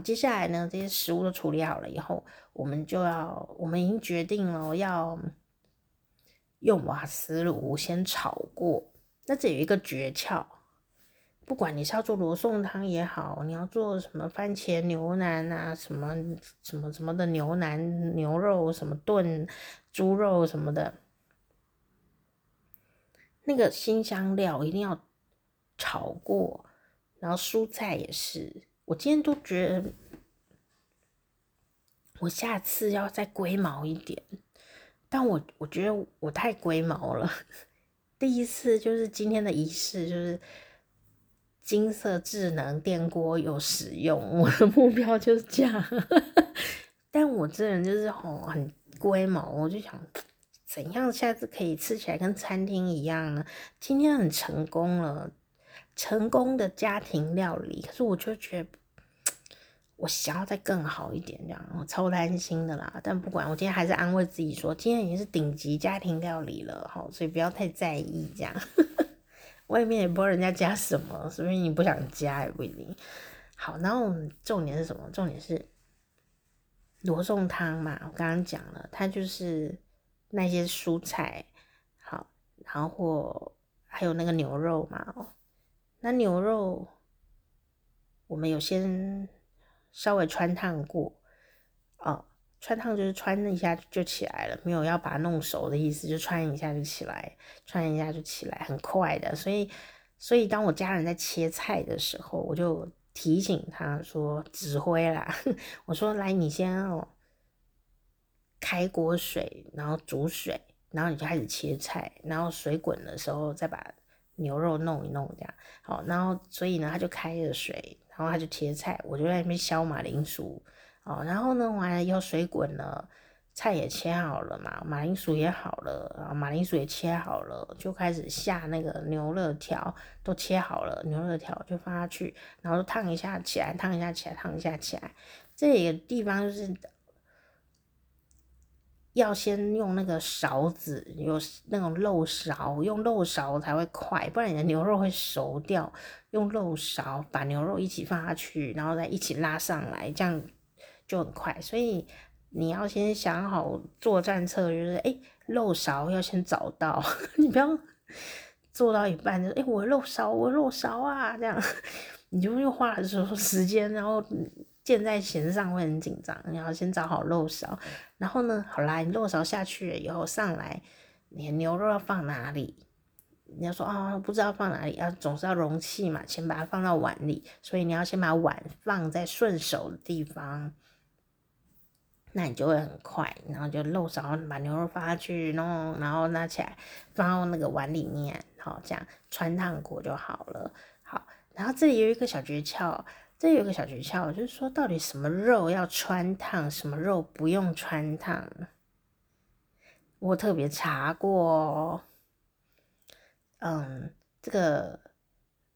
[0.00, 5.18] 接下来呢，这些食物都处理好了以后，我们就要，我们已经决定了要
[6.60, 8.92] 用瓦斯炉先炒过。
[9.26, 10.44] 那这有一个诀窍。
[11.44, 16.14] 不管你是要做罗宋汤也好，你要做什么番茄牛腩啊，什么
[16.62, 19.48] 什么什么的牛腩牛肉，什么炖
[19.90, 20.92] 猪肉什么的，
[23.44, 25.00] 那个辛香料一定要
[25.78, 26.66] 炒过，
[27.18, 28.54] 然后蔬菜也是。
[28.88, 29.92] 我今天都觉得，
[32.20, 34.22] 我下次要再龟毛一点，
[35.08, 37.30] 但我我觉得我太龟毛了。
[38.18, 40.40] 第一次就是今天的仪式就是。
[41.60, 45.84] 金色智能电锅有使用，我的目标就是这样。
[47.12, 50.00] 但我这人就是吼很龟毛，我就想
[50.64, 53.44] 怎样下次可以吃起来跟餐厅一样呢？
[53.78, 55.30] 今天很成功了，
[55.98, 57.82] 成功的家庭料理。
[57.82, 58.70] 可是我就觉得
[59.96, 63.00] 我想要再更好一点，这样我超担心的啦。
[63.02, 68.54] 但不管，我今天还是安慰自己说，今天已经是顶级家庭料理了，吼，所以不要太在意这样。
[69.66, 72.94] 外面也不知道人家加什么，所以你不想加也不一定。
[73.56, 75.10] 好，然后重点是什么？
[75.12, 75.68] 重点是
[77.00, 79.76] 罗宋汤嘛，我刚刚讲了，它就是
[80.30, 81.44] 那些蔬菜，
[82.00, 82.30] 好，
[82.64, 83.52] 然后或
[83.84, 85.12] 还有那个牛肉嘛。
[86.00, 86.86] 那牛肉
[88.26, 89.28] 我们有先
[89.90, 91.20] 稍微穿烫过，
[91.98, 92.24] 哦。
[92.60, 99.32] 穿烫就是穿一下就起来了，没有要把它弄熟的意思，就穿一下就起来，穿一下就起来，很快的。
[99.36, 99.70] 所以，
[100.18, 105.32] 所以当我家人在切菜的时候，我就提醒他说：“指挥啦，
[105.86, 107.06] 我说来，你先哦，
[108.58, 113.94] 开锅水，然后煮水，然后你就开始切菜，然后水滚的时候再把
[114.38, 116.02] 牛肉弄一弄，这样好。
[116.06, 120.62] 然后，所以呢，他就开了水，然后他就切菜，我就在那边削马铃薯。”
[121.04, 123.08] 哦，然后呢，完了以后水滚了，
[123.54, 135.10] 菜也切好了嘛，马铃薯也好了，然后马铃薯也切好了，就开始下那个牛肉条，都切好了，牛肉条就放下去，然后烫一下起来，烫一下起来，烫一下起来。
[135.56, 136.72] 这个地方就是
[139.18, 145.92] 要先用那个勺子，有那种漏勺，用漏勺才会快，不然你的牛肉会熟掉。
[146.30, 150.42] 用漏勺把牛肉一起放下去，然后再一起拉上来，这样。
[151.06, 152.06] 就很快，所以
[152.50, 155.16] 你要先想好作战策略，就是哎，
[155.46, 157.02] 漏勺要先找到，
[157.36, 157.66] 你不要
[158.74, 161.58] 做到一半就哎，我漏勺，我漏勺啊，这样
[162.28, 164.22] 你就又花了说时间，然后
[164.88, 167.78] 箭在弦上会很紧张，你要先找好漏勺，
[168.16, 170.80] 然后呢，好啦，你漏勺下去了以后上来，
[171.28, 172.74] 你的牛肉要放哪里？
[173.44, 180.72] 你要说啊、哦，不知道放哪里，要总是要容器嘛，先把它放到碗里，所以你要先把碗放在顺手的地方。
[182.32, 186.74] 那你就会很快，然后就漏勺把牛肉放下去弄，然后拿起来
[187.14, 190.72] 放到那个碗里面，好，这样穿烫过就好了。
[191.02, 193.04] 好，然后这里有一个小诀窍，
[193.38, 198.50] 这有个小诀窍，就是说到底什么肉要穿烫，什么肉不用穿烫。
[200.18, 202.02] 我特别查过，
[203.58, 204.12] 嗯，
[204.42, 205.00] 这个。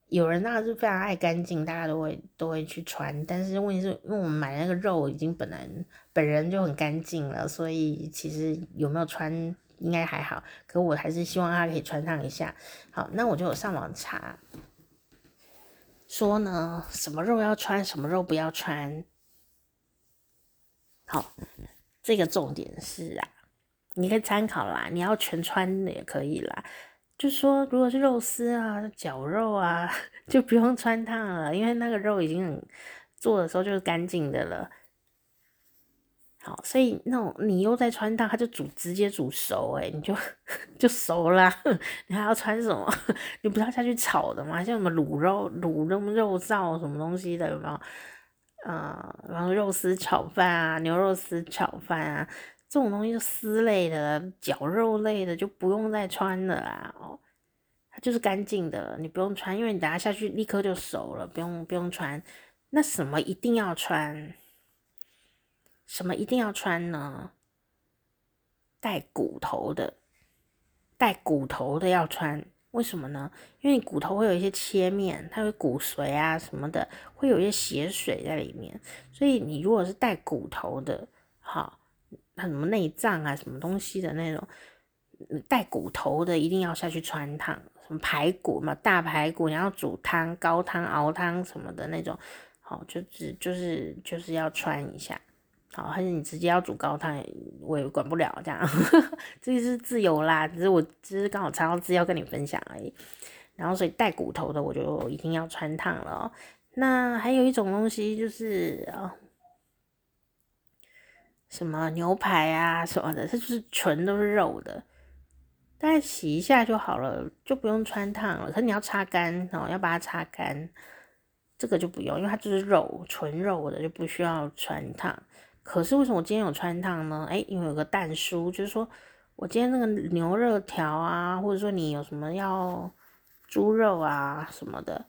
[0.08, 3.24] 有人那是非常爱干净，大家都会都会去穿。
[3.24, 5.66] 但是问题是，因为我们买那个肉已经本来
[6.12, 9.32] 本人就很干净了，所以其实有没有穿
[9.78, 10.44] 应该还好。
[10.66, 12.54] 可我还是希望他可以穿烫一下。
[12.90, 14.38] 好，那我就有上网查，
[16.12, 19.02] 说呢什么肉要穿，什么肉不要穿。
[21.06, 21.32] 好，
[22.02, 23.26] 这个重点是啊，
[23.94, 26.64] 你可以参考啦，你要全穿也可以啦。
[27.16, 29.90] 就说，如果是肉丝啊、绞肉啊，
[30.28, 32.62] 就不用穿烫了，因为那个肉已经
[33.16, 34.70] 做的时候就是干净的了。
[36.44, 40.12] 好，所以那种你又在穿它，它就煮直接煮熟，哎，你就
[40.78, 41.48] 就熟了。
[42.08, 42.92] 你还要穿什么？
[43.42, 47.80] 你不要下去炒的嘛，像什么卤肉、卤肉肉燥什么东西的，有没有？
[48.66, 52.28] 呃，然后肉丝炒饭啊，牛肉丝炒饭啊。
[52.68, 56.94] 这种东西是丝类的、绞肉类的，就不用再穿了啊！
[56.98, 57.18] 哦，
[57.90, 62.22] 它就是干净的，你不用穿，因为你等下下去立刻就熟了，不用不用穿。
[62.70, 64.32] 那什么一定要穿？
[65.92, 67.32] 什么一定要穿呢？
[68.80, 69.92] 带骨头的，
[70.96, 72.42] 带骨头的要穿。
[72.70, 73.30] 为什么呢？
[73.60, 78.80] 因为你骨头会有一些切面，它会骨髓啊什么的，会有一些血水在里面，
[79.12, 81.06] 所以你如果是带骨头的，
[81.40, 81.78] 好。
[82.38, 84.48] 什么内脏啊，什么东西的那种
[85.46, 87.54] 带骨头的，一定要下去汆烫。
[87.86, 92.18] 什么排骨嘛，大排骨，你要煮汤、高汤、熬汤什么的那种，
[92.60, 95.20] 好，就是就是就是要汆一下。
[95.72, 97.22] 好，还是你直接要煮高汤，
[97.60, 98.68] 我也管不了这样，
[99.40, 100.46] 这是自由啦。
[100.46, 102.94] 只是我只是刚好查到资料跟你分享而已。
[103.56, 106.30] 然后所以带骨头的我就一定要穿烫了。
[106.74, 109.14] 那还有一种东西就是啊。
[111.48, 114.82] 什么牛排啊什么的，它就是纯都是肉的，
[115.76, 118.50] 大概洗一下就好了，就不用穿烫了。
[118.50, 120.70] 可是你要擦干哦，要把它擦干，
[121.58, 125.14] 这个就不用，因为它就是肉，纯肉的就不需要穿烫。
[125.62, 127.26] 可是为什么我今天有穿烫呢？
[127.30, 128.88] 哎，因为有个蛋叔，就是说
[129.36, 132.90] 我今天那个牛肉条啊，或者说你有什么要
[133.46, 135.04] 猪肉啊什么的，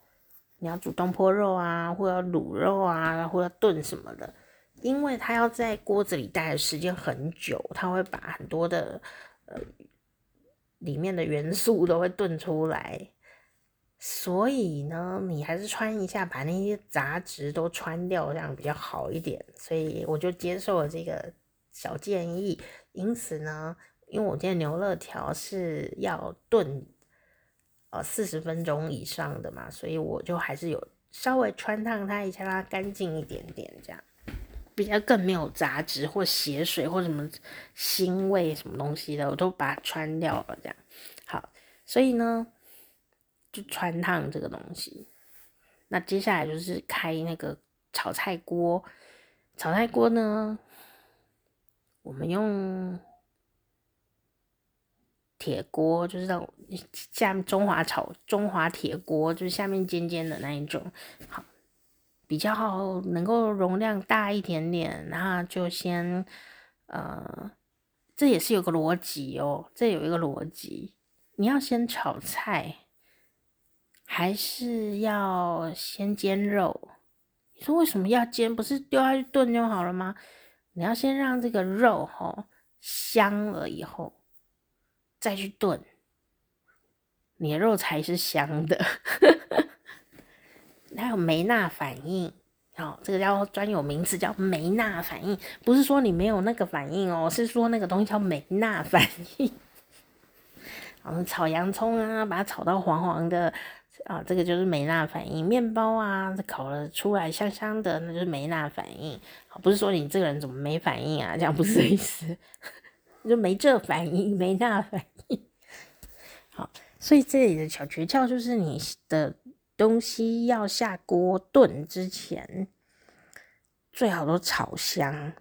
[0.59, 4.33] 你要煮东坡肉啊，或者卤肉啊，或者炖什么的。
[4.81, 9.01] 因为它要在锅子里待的时间很久，它会把很多的
[9.45, 9.57] 呃
[10.79, 12.99] 里面的元素都会炖出来，
[14.05, 19.41] 所以呢，你还是穿一下，把那些杂质都穿掉，这样比较好一点。
[19.55, 21.31] 所以我就接受了这个
[21.71, 22.59] 小建议。
[22.91, 23.73] 因此呢，
[24.07, 26.85] 因为我今天牛肋条是要炖
[27.91, 34.03] 呃四十分钟以上的嘛，所以我就还是有稍微穿烫它一下，让它干净一点点这样。
[34.75, 37.29] 比较更没有杂质或血水或什么
[37.73, 40.57] 腥味什么东西的，我都把它穿掉了。
[40.61, 40.75] 这样
[41.25, 41.49] 好，
[41.85, 42.45] 所以呢，
[43.53, 45.07] 就穿烫这个东西。
[45.87, 47.57] 那接下来就是开那个
[47.93, 48.83] 炒菜锅。
[49.55, 50.59] 炒菜锅呢，
[52.01, 52.99] 我们用
[55.37, 56.53] 铁锅，就是那种
[56.91, 60.91] 下面中华炒中华铁锅，就是下面尖尖的那一种。
[61.29, 61.45] 好。
[62.25, 66.25] 比较好，能够容量大一点点，然后就先，
[66.87, 67.51] 呃，
[68.15, 70.95] 这也是有个逻辑哦，这有一个逻辑，
[71.35, 72.82] 你要先炒菜，
[74.15, 76.89] 还是要先煎肉？
[77.55, 78.55] 你说为什么要煎？
[78.55, 80.13] 不是丢下去炖就好了吗？
[80.73, 82.43] 你要先让这个肉吼
[82.79, 84.21] 香了以后，
[85.19, 85.81] 再去炖，
[87.37, 88.79] 你的肉才是香的。
[90.95, 92.31] 它有梅纳反应，
[92.75, 99.01] 好，这个叫专有名词，叫梅纳反应，不是说你没有那个反应哦，是说那个东西叫梅纳反
[99.37, 99.51] 应。
[101.01, 103.51] 我们炒洋葱啊，把它炒到黄黄的
[104.05, 105.45] 啊，这个就是梅纳反应。
[105.45, 109.19] 面包啊，烤了出来香香的，那就是梅纳反应。
[109.61, 112.37] 不是说你这个人怎么没反应啊，这样不是意思，
[113.27, 115.45] 就没这反应，没那反应。
[116.51, 119.35] 好，所以这里的小诀窍就是你的。
[119.75, 122.67] 东西要下锅炖之前，
[123.91, 125.33] 最好都炒香，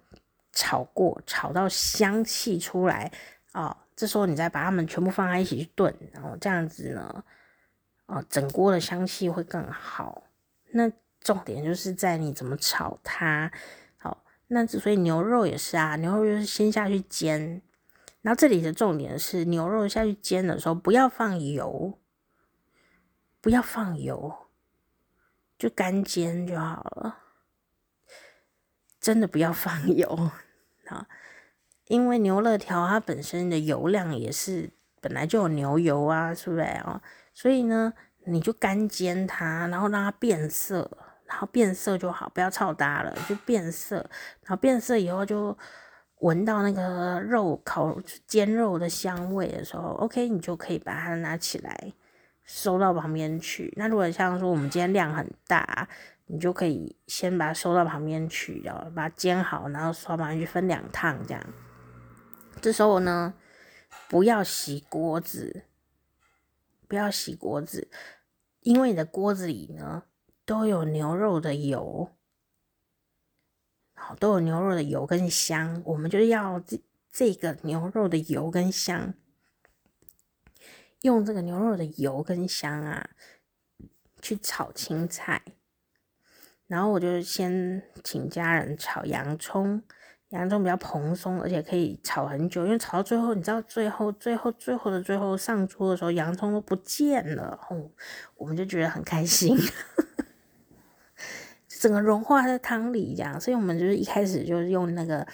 [0.51, 3.11] 炒过，炒到香气出来
[3.53, 3.77] 哦。
[3.95, 7.23] 这时候你再把它们全部放在一起去炖，然后这样子呢，
[8.13, 10.23] 哦，整锅的香气会更好。
[10.71, 13.51] 那重点就是在你怎么炒它。
[13.97, 17.61] 好，那所以牛肉也是啊，牛肉就是先下去煎。
[18.21, 21.99] 然后这里的重点是牛肉下去煎的时候不要放油。
[23.41, 24.47] 不要放油，
[25.57, 27.19] 就干煎就好了。
[29.01, 30.31] 真的不要放油
[30.85, 31.09] 啊，
[31.87, 34.69] 因为牛肋条它本身的油量也是
[35.01, 37.01] 本来就有牛油啊，是不是啊？
[37.33, 37.93] 所以呢，
[38.25, 40.89] 你就干煎它，然后让它变色，
[41.25, 43.97] 然后变色就好，不要炒大了，就变色。
[44.41, 45.57] 然后变色以后，就
[46.19, 51.93] 闻到那个肉烤煎肉的香味的时候，OK，你就可以把它拿起来。
[52.45, 53.73] 收到旁边去。
[53.77, 55.87] 那如果像说我们今天量很大，
[56.25, 61.41] 你就可以先把它收到旁边去，然后把它煎好，然后收到旁边去分两趟这样。
[62.59, 63.33] 这时候呢，
[64.09, 65.63] 不要洗锅子，
[66.93, 67.89] 不要洗锅子，
[68.59, 70.03] 因为你的锅子里呢
[70.45, 72.11] 都有牛肉的油，
[73.95, 76.79] 好，都有牛肉的油跟香，我们就是要这
[77.11, 79.15] 这个牛肉的油跟香。
[81.01, 83.09] 用这个牛肉的油跟香啊，
[84.21, 85.41] 去炒青菜，
[86.67, 89.81] 然后我就先请家人炒洋葱，
[90.33, 97.91] 洋葱比较蓬松，而且可以炒很久，因为炒到最后，你知道最后最后最后的最后上桌的时候，洋葱都不见了，哦，
[98.35, 99.55] 我们就觉得很开心，
[101.69, 105.27] 整个融化在汤里这样，所以我们就是一开始就是用那个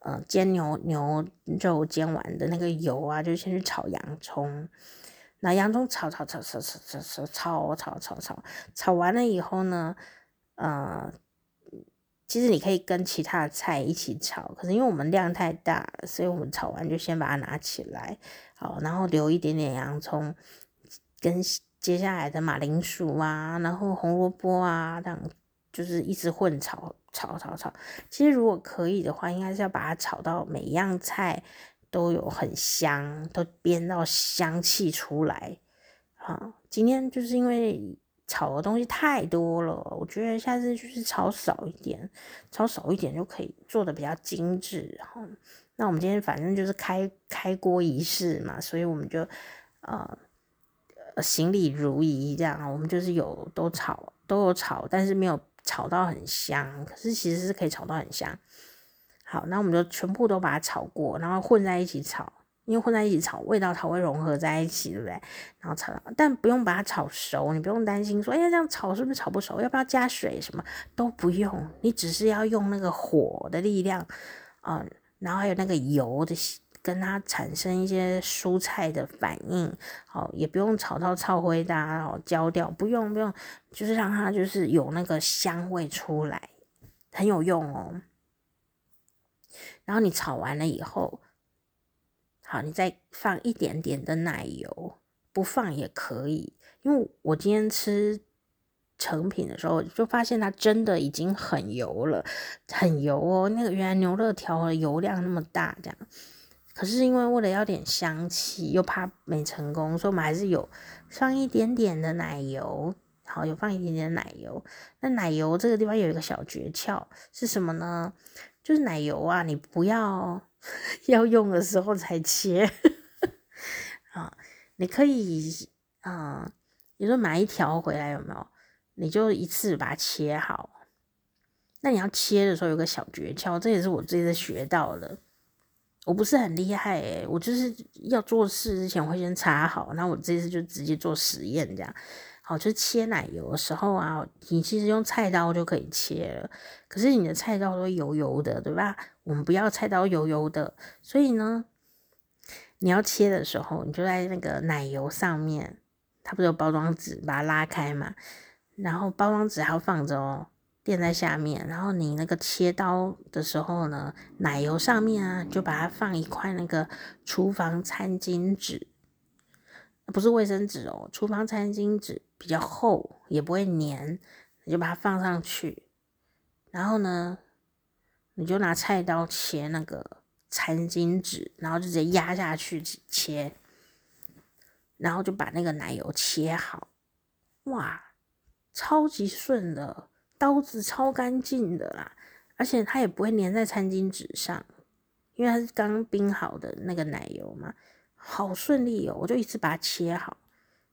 [0.00, 1.24] 呃煎牛牛
[1.58, 4.68] 肉煎完的那个油啊，就先去炒洋葱。
[5.40, 8.42] 那洋葱炒炒炒炒炒炒炒炒炒炒炒，
[8.74, 9.96] 炒完了以后呢，
[10.56, 11.12] 呃，
[12.26, 18.18] 其实你可以跟其他的菜一起炒，可是因为我们量太大，所以我们炒完就先把它拿起来，
[18.54, 20.34] 好，然后留一点点洋葱，
[21.20, 21.42] 跟
[21.78, 25.20] 接下来的马铃薯啊，然后红萝卜啊，这样
[25.70, 27.72] 就是一直混炒，炒炒炒。
[28.08, 31.42] 其实如果可以的话，应该是要把它炒到每一样菜
[31.90, 35.58] 都有很香，都煸到香气出来。
[36.14, 37.98] 好，今天就是因为。
[38.26, 42.08] 炒的东西太多了，我觉得下次就是炒少一点，
[42.50, 44.94] 炒少一点就可以做的比较精致。
[44.98, 45.20] 然后，
[45.76, 49.26] 那我们今天反正就是开开锅仪式嘛，所以我们就
[49.82, 50.18] 呃
[51.22, 52.72] 行礼如仪这样。
[52.72, 58.38] 我们就是有都炒都有炒，但是没有炒到很香，可是其实是可以炒到很香。
[59.24, 62.32] 好，那我们就全部都把它炒过，然后混在一起炒。
[62.66, 65.12] 因为混在一起炒，味道才会融合在一起，对不对？
[65.58, 69.60] 然后炒，但不用把它炒熟，你不用担心说，哎呀，这样炒是不是炒不熟？
[69.60, 70.40] 要不要加水？
[70.40, 70.64] 什么
[70.96, 74.06] 都不用，你只是要用那个火的力量，
[74.62, 74.82] 啊、
[75.18, 76.34] 然后还有那个油的，
[76.80, 79.70] 跟它产生一些蔬菜的反应，
[80.06, 83.30] 好，也不用炒到超灰的，然后焦掉，不用不用，
[83.72, 86.48] 就是让它就是有那个香味出来，
[87.12, 88.00] 很有用哦。
[89.84, 91.20] 然后你炒完了以后。
[92.54, 94.98] 好，你再放一点点的奶油，
[95.32, 96.52] 不放也可以。
[96.82, 98.20] 因为我今天吃
[98.96, 102.24] 成品的时候，就发现它真的已经很油了，
[102.68, 103.48] 很油哦。
[103.48, 105.96] 那个原来牛肋条的油量那么大，这样。
[106.72, 110.68] 可是因为为了要点香气，又怕没成功，所以我们还是有
[111.08, 112.94] 放一点点的奶油。
[113.24, 114.64] 好，有放一点点奶油。
[115.00, 118.12] 那奶油这个地方有一个小诀窍，是什么呢？
[118.62, 120.40] 就是奶油啊，你不要。
[121.06, 122.70] 要用的时候才切
[124.12, 124.36] 啊！
[124.76, 125.68] 你可以
[126.00, 126.50] 啊，
[126.96, 128.46] 你说买一条回来有没有？
[128.94, 130.70] 你就一次把它切好。
[131.80, 135.18] 那你要切的时候有个小诀窍，这也是我这次学到的。
[136.06, 137.74] 我不是很厉害诶、我就是
[138.10, 141.94] 要做事之前会先插好，那我这次就直接做实验这样。
[142.46, 146.50] 好，就切奶油的时候啊，你其实用菜刀就可以切了。
[146.88, 148.94] 可是你的菜刀都油油的，对吧？
[149.22, 151.64] 我们不要菜刀油油的，所以呢，
[152.80, 155.78] 你要切的时候，你就在那个奶油上面，
[156.22, 158.14] 它不是有包装纸，把它拉开嘛。
[158.76, 160.48] 然后包装纸还要放着哦，
[160.82, 161.66] 垫在下面。
[161.66, 166.86] 然后你那个切刀的时候呢，奶油上面啊，就把它放一块那个
[167.24, 168.88] 厨房餐巾纸。
[170.12, 174.18] 不是卫生纸哦，厨房餐巾纸比较厚，也不会粘，
[174.64, 175.84] 你就把它放上去，
[176.70, 177.38] 然后呢，
[178.34, 180.18] 你就拿菜刀切那个
[180.50, 183.56] 餐巾纸，然后就直接压下去切，
[184.98, 186.88] 然后就把那个奶油切好，
[187.62, 188.12] 哇，
[188.74, 192.12] 超级顺的，刀子超干净的啦，
[192.56, 194.62] 而且它也不会粘在餐巾纸上，
[195.32, 197.74] 因为它是刚冰好的那个奶油嘛。
[198.26, 199.14] 好顺利哦！
[199.20, 200.34] 我就一次把它切好，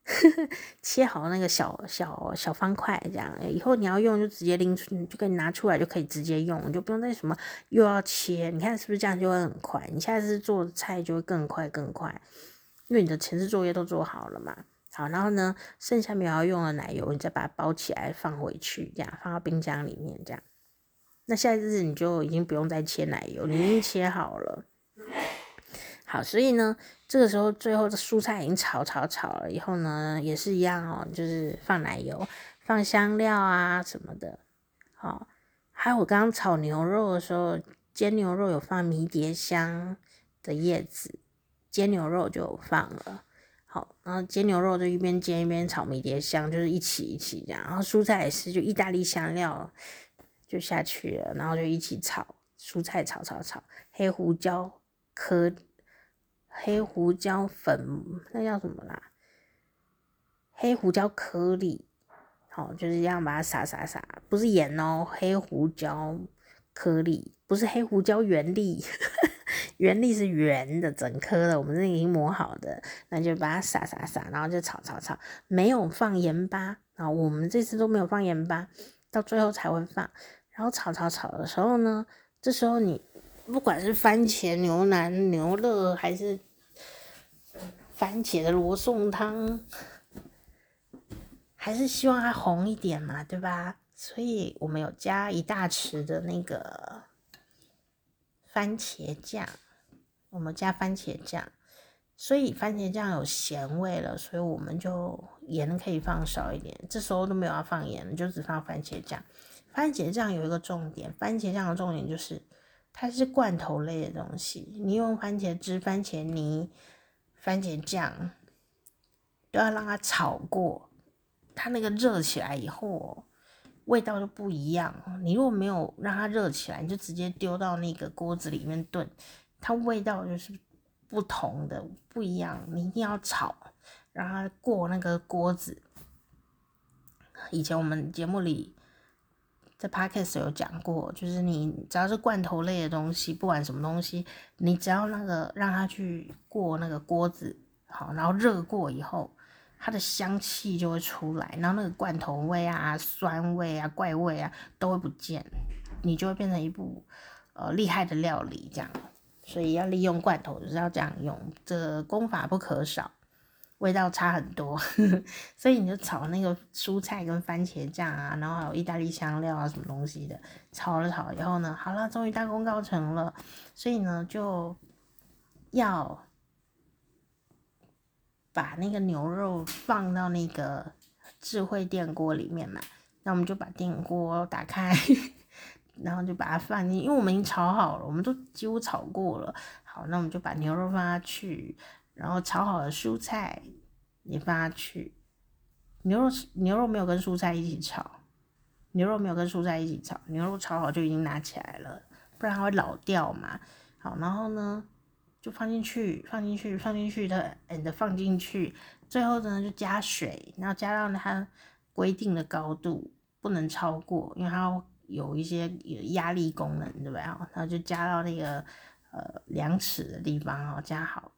[0.82, 7.38] 切好那个小小小方块，这样以后你要用就直接拎出，就可以拿出来就可以直接用，你就不用再什么
[7.70, 8.49] 又要切。
[8.49, 9.88] 你看是不是这样就会很快？
[9.93, 12.20] 你下次做菜就会更快更快，
[12.88, 14.66] 因为你的前置作业都做好了嘛。
[14.93, 20.41] 好，然后呢，剩下没有要用的奶油，你再把它包起来放回去，这样放到冰箱里面，这样。
[21.28, 24.66] 那下一次你就已经不用再切奶油，你已经切好了。
[26.12, 26.76] 好，所以呢，
[27.07, 32.28] 这个时候最后的蔬菜已经炒炒炒了以后呢，也是一样哦，就是放奶油、
[32.59, 34.39] 放香料啊什么的。
[34.93, 35.26] 好，
[35.72, 37.57] 还有我刚刚炒牛肉的时候，
[37.93, 39.95] 煎牛肉有放迷迭香
[40.43, 41.18] 的叶子，
[41.70, 43.24] 煎牛肉就放了。
[43.66, 47.64] 好，然后煎牛肉就一边煎一边炒迷迭香，就是一起一起这样。
[47.64, 49.72] 然后蔬菜也是，就意大利香料
[50.45, 54.82] 就下去了，然后就一起炒，蔬菜炒炒炒，黑胡椒
[55.14, 55.49] 颗。
[56.54, 59.02] 黑胡椒粉，那叫什么啦？
[60.52, 61.88] 黑胡椒颗粒，
[62.49, 66.20] 好，就是这样把它撒撒撒，不是盐哦，黑胡椒
[66.74, 68.84] 颗粒，不是黑胡椒原粒，
[69.78, 78.68] 原粒是圆的整颗的，我们这已经磨好的，那就把它撒撒撒，然后就炒炒炒，没有放盐巴啊，我们这次都没有放盐巴，
[79.10, 80.08] 到最后才会放，
[80.52, 82.06] 然后炒炒炒的时候呢，
[82.41, 83.02] 这时候你。
[83.52, 86.39] 不管是番茄牛腩、牛肋，还是
[87.93, 89.60] 番茄的罗宋汤，
[91.56, 93.78] 还是希望它红一点嘛，对吧？
[93.93, 97.04] 所以我们有加一大匙的那个
[98.47, 99.47] 番茄酱，
[100.30, 101.52] 我们加番茄酱，
[102.16, 106.76] 所以番茄酱有咸味了，所以我们就盐可以放少一点。
[106.89, 109.22] 这时候都没有要放盐，就只放番茄酱。
[109.74, 112.41] 番茄酱有一个重点，番茄酱的重点就是
[112.94, 114.72] 它是罐头类的东西。
[114.76, 116.70] 你用番茄汁、番茄泥、
[117.34, 118.32] 番茄酱
[119.50, 120.89] 都要让它炒过，
[121.56, 123.24] 它那个热起来以后，
[123.86, 124.94] 味道就不一样。
[125.24, 129.10] 你如果没有让它热起来，你就直接丢到那个锅子里面炖，
[129.60, 130.58] 它味道就是
[131.08, 132.64] 不同的，不一样。
[132.68, 133.56] 你一定要炒，
[134.12, 135.82] 让它过那个锅子。
[137.50, 138.76] 以前我们节目里。
[139.82, 144.24] 在 Podcast 有讲过，就是你只要是罐头类的东西，不管什么东西，
[144.58, 147.58] 你只要那个让它去过那个锅子，
[147.88, 149.36] 好，然后热过以后，
[149.80, 155.44] 它的香气就会出来，然后那个罐头味啊、酸味啊、怪味啊都会不见，
[156.04, 157.04] 你就会变成一部
[157.54, 158.88] 呃厉害的料理这样。
[159.42, 163.10] 所以要利用罐头就是要这样用，这功法不可少。
[163.82, 164.78] 味道差很多，
[165.58, 170.40] 所以你就炒那个蔬菜跟番茄酱啊，然后还有意大利香料啊什么东西的，
[170.72, 173.34] 炒了炒以后呢，好了，终于大功告成了。
[173.74, 174.76] 所以呢，就
[175.72, 176.24] 要
[178.54, 180.86] 把那个牛肉放到那个
[181.40, 182.80] 智慧电锅里面嘛。
[183.24, 184.96] 那我们就把电锅打开，
[186.04, 189.52] 然后就把它放进，因为我们已经炒好了，我们都几乎炒过了。
[189.84, 191.76] 好，那我们就把牛肉放下去。
[192.14, 193.62] 然后炒好的蔬菜
[194.24, 195.16] 也放下去，
[196.03, 198.09] 牛肉牛肉没有跟蔬菜一起炒，
[198.91, 202.01] 牛肉没有跟蔬菜一起炒，牛肉炒好就已经拿起来了，
[202.38, 203.59] 不然它会老掉嘛。
[203.97, 204.84] 好，然后呢
[205.39, 208.76] 就放进去，放进去，放进去的，and 放进去，
[209.07, 211.47] 最后呢就加水，然后加到它
[211.93, 217.22] 规定的高度，不能超过，因为它有一些有压力功能，对不对？
[217.22, 218.64] 然后就加到那个
[219.12, 221.32] 呃量尺的地方哦，加好。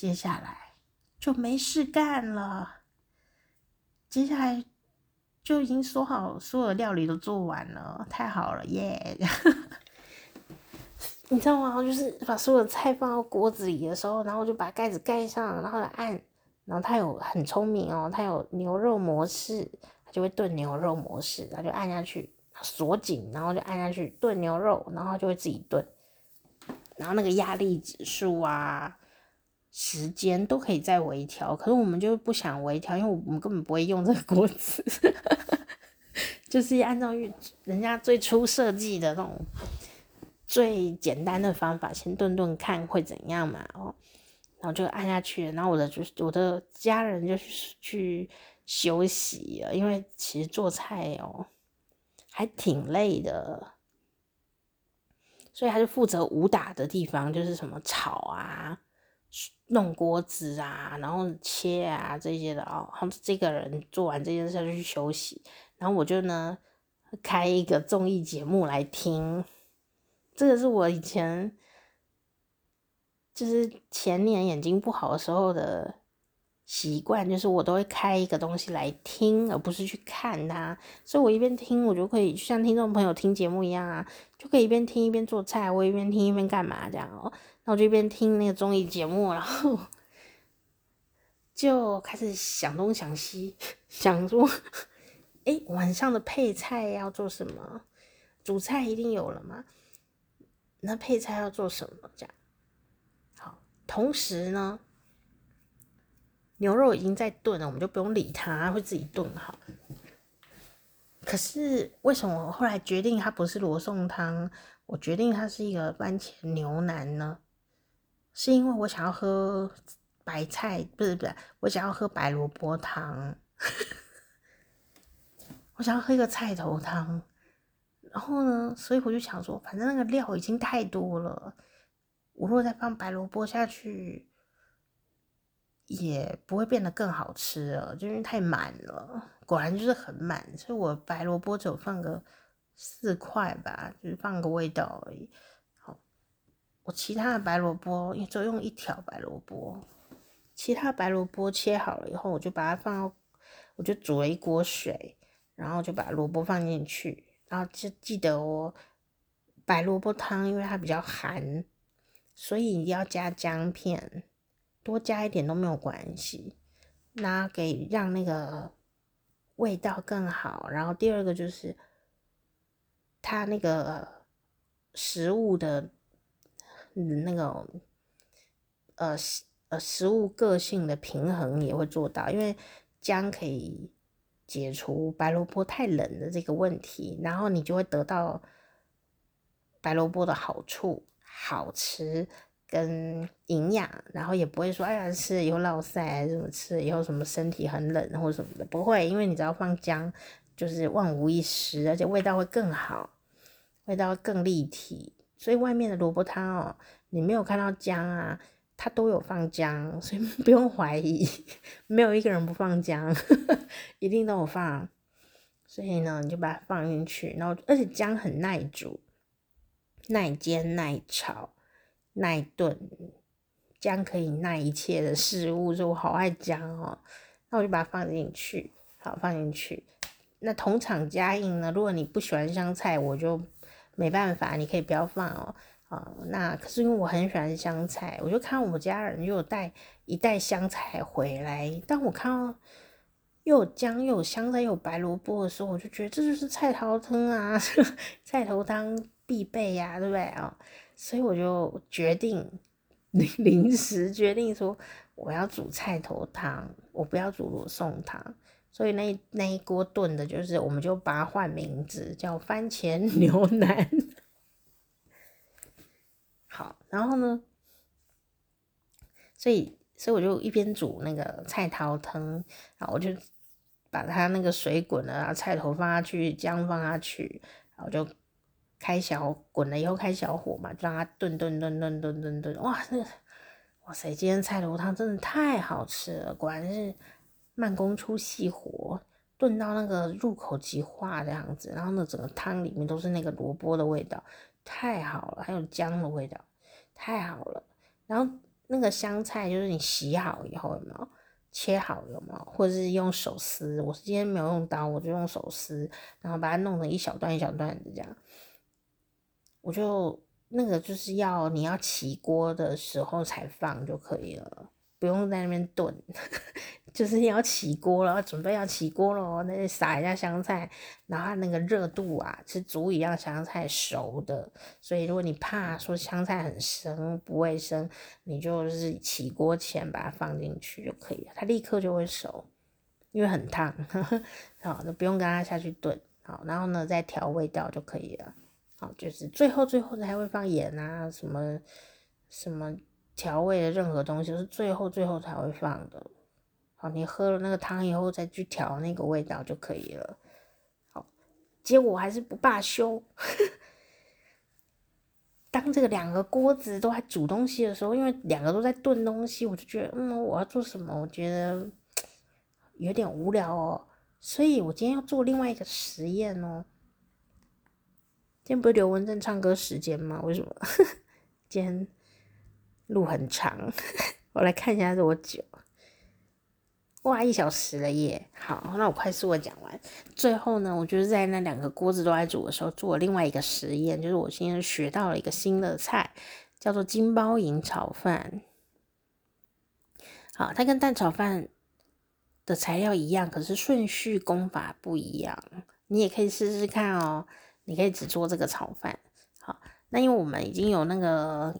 [0.00, 0.56] 接下来
[1.18, 2.76] 就没事干了。
[4.08, 4.64] 接下来
[5.44, 9.14] 就已经说好，所有料理都做完了，太好了耶
[11.28, 11.82] 你知道吗？
[11.82, 16.18] 就是把所有的菜放到锅子里的时候，然后就把盖子盖上，然后按，
[16.64, 19.70] 然后它有很聪明哦，它有牛肉模式，
[20.06, 22.32] 它就会炖牛肉模式，它就按下去
[22.62, 25.86] 锁紧，然后就按下去炖牛肉，然后就会自己炖，
[26.96, 28.96] 然后那个压力指数啊。
[29.72, 34.84] 时间都可以再微调，可是我们就不想微调，因为我们根本不会用这个锅子，
[36.48, 37.12] 就是按照
[37.64, 39.38] 人家最初设计的那种
[40.44, 43.94] 最简单的方法，先炖炖看会怎样嘛，哦，
[44.58, 48.28] 然后就按下去，然后我的就是我的家人就是去
[48.66, 51.46] 休息了，因为其实做菜哦
[52.32, 53.72] 还挺累的，
[55.52, 58.80] 所以他就负责武打的地方，就是什么炒啊。
[59.68, 65.40] 弄锅子啊，然后切啊这些的哦，他们这个人做完这件事就去休息，
[65.76, 66.58] 然后我就呢
[67.22, 69.44] 开一个综艺节目来听，
[70.34, 71.56] 这个是我以前
[73.32, 75.94] 就是前年眼睛不好的时候的
[76.66, 84.06] 习惯，就是我都会开一个东西来听，而不是去看它，所以我一边听，我就可以像听众朋友听节目一样啊，
[84.36, 87.32] 就可以一边听一边做菜，我一边听一边干嘛这样哦。
[87.64, 89.78] 然后就一边听那个综艺节目，然后
[91.54, 93.56] 就开始想东想西，
[93.88, 94.48] 想说，
[95.44, 97.82] 哎，晚上的配菜要做什么？
[98.42, 99.64] 主菜一定有了吗？
[100.80, 102.10] 那配菜要做什么？
[102.16, 102.34] 这样，
[103.38, 103.58] 好。
[103.86, 104.80] 同时呢，
[106.56, 109.58] 牛肉已经在炖了，我们就不用理它，会自己炖好。
[111.20, 114.50] 可是为什么我后来决定它不是罗宋汤，
[114.86, 117.38] 我决定它是一个番茄牛腩呢？
[118.42, 119.70] 是因为我想要喝
[120.24, 123.36] 白菜，不是不是，我想要喝白萝卜汤，
[125.74, 127.20] 我想要喝一个菜头汤。
[128.00, 131.54] 然后呢，所以我就想说，反正那个料已经太多了，
[132.32, 134.26] 我如果再放白萝卜下去，
[135.88, 139.22] 也不会变得更好吃了，就因为太满了。
[139.44, 142.24] 果然就是很满，所以我白萝卜只有放个
[142.74, 145.30] 四块吧，就是放个味道而已。
[146.84, 149.78] 我其他的白萝卜也就用一条白萝卜，
[150.54, 153.14] 其他白萝卜切好了以后，我就把它放到，
[153.76, 155.18] 我就煮了一锅水，
[155.54, 158.74] 然后就把萝卜放进去，然后就记得哦，
[159.66, 161.64] 白萝卜汤因为它比较寒，
[162.34, 164.24] 所以你要加姜片，
[164.82, 166.56] 多加一点都没有关系，
[167.12, 168.72] 那给让那个
[169.56, 170.66] 味道更好。
[170.70, 171.76] 然后第二个就是
[173.20, 174.24] 它那个
[174.94, 175.90] 食物的。
[177.02, 177.66] 那个
[178.96, 182.56] 呃食呃食物个性的平衡也会做到，因为
[183.00, 183.90] 姜可以
[184.46, 188.42] 解除白萝卜太冷的这个问题，然后你就会得到
[189.80, 192.28] 白萝卜的好处，好吃。
[192.72, 200.12] 跟营养，然后也不会说，哎呀，吃了以后落晒，还是什么吃了以后什么身体很冷或者什么的，不会，因为你只要放姜，
[200.56, 203.10] 就是万无一失，而且味道会更好，
[203.86, 205.12] 味道会更立体。
[205.40, 206.76] 所以外面的萝卜汤哦，
[207.08, 208.38] 你没有看到姜啊，
[208.76, 211.26] 它都有放姜， 所以不用怀疑，
[211.88, 213.12] 没有一个人不放姜，
[213.98, 214.88] 一定都有放。
[215.66, 219.00] 所以呢，你就把它放进去，然后而且姜很耐煮、
[220.06, 221.50] 耐煎、耐炒。
[222.14, 222.76] 耐炖，
[223.78, 226.98] 姜可以耐一切的事物，所以我好爱姜哦。
[227.48, 229.84] 那我就把它放进去，好，放进去。
[230.40, 231.70] 那同场加映呢？
[231.70, 233.40] 如果你不喜欢香菜，我就
[233.96, 235.54] 没办法，你可以不要放哦。
[235.88, 239.72] 啊，那可是因为我很喜欢香菜，我就看我家人又有带
[240.04, 241.82] 一袋香菜回来。
[241.86, 242.54] 当我看到
[243.42, 247.58] 又有姜又有香菜又有白萝卜的时候，我就觉得这就是菜头汤啊，
[248.22, 250.56] 菜头汤必备呀，对不对啊？
[250.94, 252.48] 所以我就决定
[253.10, 254.78] 临时决定说，
[255.16, 258.22] 我要煮菜头汤，我不要煮罗宋汤。
[258.72, 263.88] 所以那那一锅炖的就是，我们就把它换名字叫番茄牛腩。
[266.46, 267.40] 好，然后呢，
[269.36, 272.44] 所以所以我就一边煮那个菜头汤，
[272.78, 273.10] 然后我就
[273.90, 277.40] 把它那个水滚了，然后菜头放下去，姜放下去，
[277.76, 278.08] 然后就。
[278.82, 282.98] 开小滚了以后开小火嘛，就让它炖炖炖炖炖炖炖，哇，那
[283.84, 286.94] 哇塞，今天菜头汤真的太好吃了，果然是
[287.54, 289.00] 慢工出细活，
[289.36, 294.22] 炖到那个入口即化这样子，然后呢，整个汤里面都是那个萝卜的味道，
[294.64, 296.38] 太好了，还有姜的味道，
[296.94, 297.62] 太好了。
[298.06, 298.32] 然后
[298.66, 301.08] 那个香菜就是你洗好以后有没有
[301.52, 305.90] 切好有没有，或者是用手撕，我是今天没有用刀，我就用手撕，
[306.20, 308.16] 然后把它弄成一小段一小段的这样。
[309.60, 315.94] 我就那个就是要你要起锅的时候才放就可以了，不用在那边炖，
[316.92, 320.70] 就是要起锅了，准备要起锅了，那撒一下香菜，
[321.06, 327.88] 然后它那个热度啊是足以让香菜熟的，所以如果你怕说香菜很生不卫生，
[328.24, 332.44] 你就是起锅前把它放进去就可以了，它立刻就会熟，
[333.12, 333.74] 因为很烫，
[334.60, 338.34] 好，就不用跟它下去炖，好，然后呢再调味道就可以了。
[338.78, 341.60] 好，就是最后最后才会放盐啊，什么
[342.30, 342.74] 什么
[343.14, 346.02] 调味的任何东西，是最后最后才会放的。
[346.82, 350.16] 好，你喝了那个汤以后再去调那个味道就可以了。
[350.88, 351.04] 好，
[351.62, 353.02] 结果还是不罢休。
[355.50, 360.98] 当这个两个锅子都在煮东西的时候，因为两个都在炖东西，我就觉得，嗯，我要做什么？
[360.98, 361.68] 我觉得
[362.78, 363.86] 有点无聊哦，
[364.18, 366.64] 所以我今天要做另外一个实验哦。
[368.42, 370.22] 今天不是刘文正唱歌时间吗？
[370.22, 370.56] 为什么？
[371.46, 371.86] 今天
[372.86, 373.70] 路很长，
[374.32, 375.44] 我来看一下多久。
[377.02, 378.28] 哇，一小时了耶！
[378.34, 379.80] 好，那我快速的讲完。
[380.14, 386.10] 最后呢，我就是在那两个锅子都在煮的时候，做了另外一个实验，就是我今天学到了一个新的菜，
[386.58, 388.42] 叫做金包银炒饭。
[390.34, 391.48] 好，它跟蛋炒饭
[392.44, 395.38] 的材料一样，可是顺序功法不一样。
[395.86, 397.26] 你也可以试试看哦。
[397.64, 398.98] 你可以只做这个炒饭，
[399.40, 401.54] 好，那因为我们已经有那个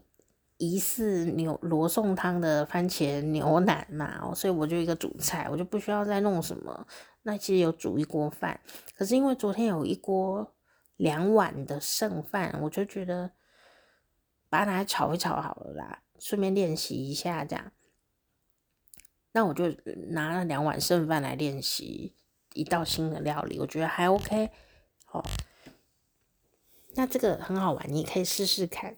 [0.61, 6.87] 疑似牛罗宋汤的番茄牛腩嘛，所以我就一个主菜，我就不需要再弄什么。
[7.23, 8.61] 那其实有煮一锅饭，
[8.95, 10.55] 可是因为昨天有一锅
[10.97, 13.31] 两碗的剩饭，我就觉得
[14.51, 17.73] 把它拿来炒一炒好了啦，顺便练习一下这样。
[19.33, 19.75] 那我就
[20.11, 22.15] 拿了两碗剩饭来练习
[22.53, 24.51] 一道新的料理，我觉得还 OK，
[25.07, 25.25] 好。
[26.97, 28.97] 那这个很好玩，你可以试试看。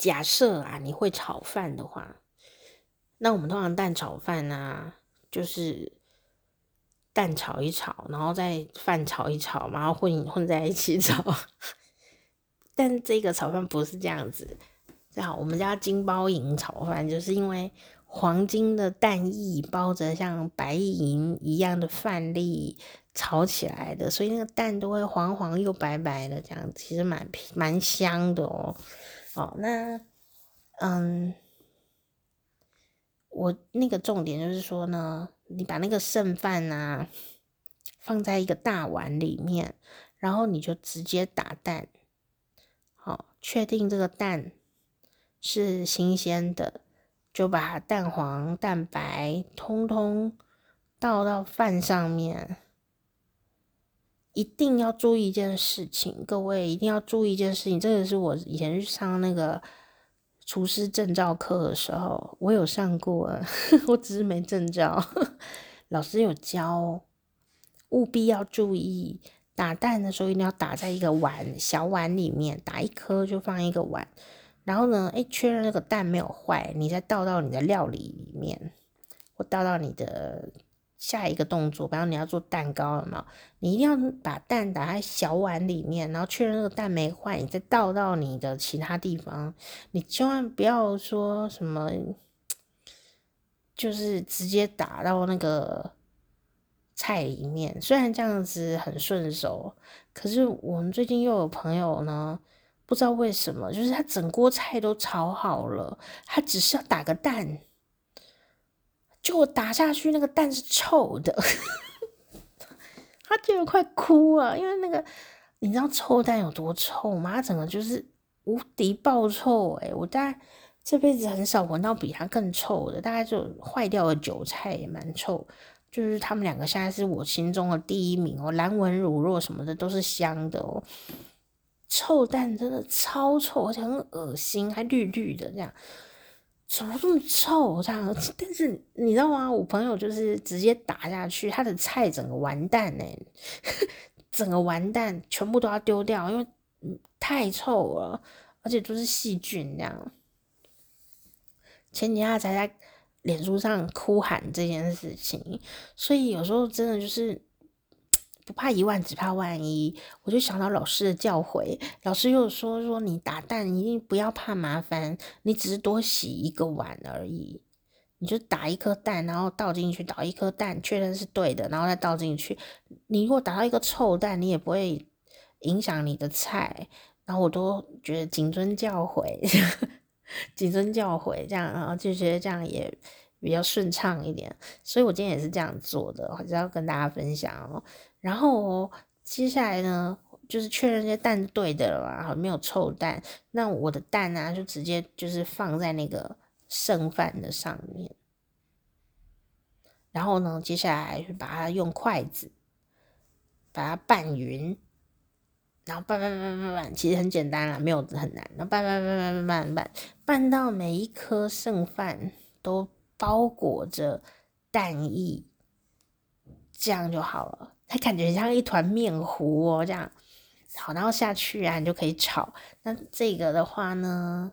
[0.00, 2.16] 假设啊，你会炒饭的话，
[3.18, 4.94] 那我们通常蛋炒饭、啊，
[5.30, 5.92] 就是
[7.12, 11.22] 蛋炒一炒，然后再饭炒一炒，然后混混在一起炒。
[12.74, 14.56] 但这个炒饭不是这样子，
[15.14, 17.70] 这样我们家金包银炒饭，就是因为
[18.06, 22.78] 黄金的蛋液包着像白银一样的饭粒。
[23.12, 28.74] 炒起来的，所以那个蛋都会黄黄又白白的，这样其实蛮蛮香的哦。
[29.34, 30.00] 哦，那
[30.80, 31.34] 嗯，
[33.28, 37.08] 我那个重点就是说呢，你把那个剩饭啊
[37.98, 39.74] 放在一个大碗里面，
[40.16, 41.86] 然后你就直接打蛋，
[42.96, 44.52] 好，确定这个蛋
[45.40, 46.80] 是新鲜的，
[47.32, 50.36] 就把蛋黄、蛋白通通
[50.98, 52.56] 倒到饭上面。
[54.32, 57.80] 一定要注意一件事情，各位一定要注意一件事情。
[57.80, 59.60] 这个是我以前上那个
[60.46, 63.36] 厨师证照课的时候，我有上过，
[63.88, 65.04] 我只是没证照，
[65.88, 67.02] 老师有教，
[67.88, 69.20] 务必要注意。
[69.56, 74.08] 打蛋的时候一定要打在一个碗，小碗里面，打一颗就放一个碗。
[74.64, 78.72] 然后呢，诶，确认那个蛋没有坏，你再倒到你的料理里面，
[79.34, 80.48] 或倒到你的。
[81.00, 83.24] 下一个动作，比方你要做蛋糕了嘛，
[83.60, 89.54] 你一定要把蛋打在小碗里面，然后确认那个蛋没坏，你再倒到你的其他地方。
[89.92, 91.90] 你千万不要说什么，
[93.74, 95.92] 就是直接打到那个
[96.94, 97.80] 菜里面。
[97.80, 99.74] 虽然这样子很顺手，
[100.12, 102.38] 可是我们最近又有朋友呢，
[102.84, 107.60] 不知道为什么，就是他整锅菜都炒好了，他只是要打个蛋。
[109.22, 111.36] 就我打下去，那个蛋是臭的，
[113.22, 115.04] 他觉得快哭了，因为那个
[115.58, 117.34] 你知道臭蛋有多臭吗？
[117.34, 118.04] 他整个就是
[118.44, 120.40] 无敌爆臭诶，我大概
[120.82, 125.46] 这辈子很少闻到比它更臭的，大概就坏掉的韭菜也蛮臭，
[125.92, 130.82] 就是他们两个现在是我心中的第一名哦，蓝纹乳酪什么的都是香的哦，
[131.88, 135.70] 臭蛋真的超臭，而且很恶心，还绿绿的这样。
[136.70, 137.82] 怎么这么臭？
[137.82, 139.50] 这样，但是你知道吗？
[139.50, 143.04] 我朋友就是直接打下去，他的菜整个完蛋呢，
[144.30, 146.46] 整个完蛋，全部都要丢掉，因为
[147.18, 148.22] 太臭了，
[148.62, 150.12] 而且都是细菌这样。
[151.90, 152.72] 前几天才在
[153.22, 155.60] 脸书上哭喊这件事情，
[155.96, 157.49] 所以有时候真的就是。
[158.50, 159.96] 不怕一万，只怕万一。
[160.22, 167.62] 我就想到老师的教诲，老师又说说你打蛋一定不要怕麻烦，你只是多洗一个碗而已。
[168.18, 172.58] 你就打一颗蛋，然后倒进去，倒一颗蛋，确认是对的，然后再倒进去。
[173.06, 175.06] 你如果打到一个臭蛋，你也不会
[175.60, 176.88] 影响你的菜。
[177.24, 179.24] 然后我都觉得谨遵教诲，
[180.56, 182.92] 谨遵教诲，这样然后就觉得这样也
[183.38, 184.54] 比较顺畅一点。
[184.82, 187.82] 所以我今天也是这样做的，我就要跟大家分享哦。
[188.20, 188.90] 然后
[189.22, 190.18] 接下来呢，
[190.48, 193.22] 就是确认这蛋是对的了嘛，没有臭蛋。
[193.52, 196.36] 那我的蛋呢，就直接就是放在那个
[196.68, 198.14] 剩饭的上面。
[200.12, 202.50] 然后呢，接下来就把它用筷子
[203.72, 204.76] 把它拌匀，
[205.84, 208.50] 然后拌拌拌拌拌，其实很简单啦，没有很难。
[208.56, 209.90] 然后拌拌拌拌拌拌拌，
[210.24, 214.20] 拌到每一颗剩饭都包裹着
[214.72, 215.44] 蛋液，
[216.72, 217.74] 这样就好了。
[217.92, 220.08] 它感觉像一团面糊哦，这样
[220.76, 222.54] 好，然后下去啊，你就可以炒。
[222.84, 224.52] 那这个的话呢，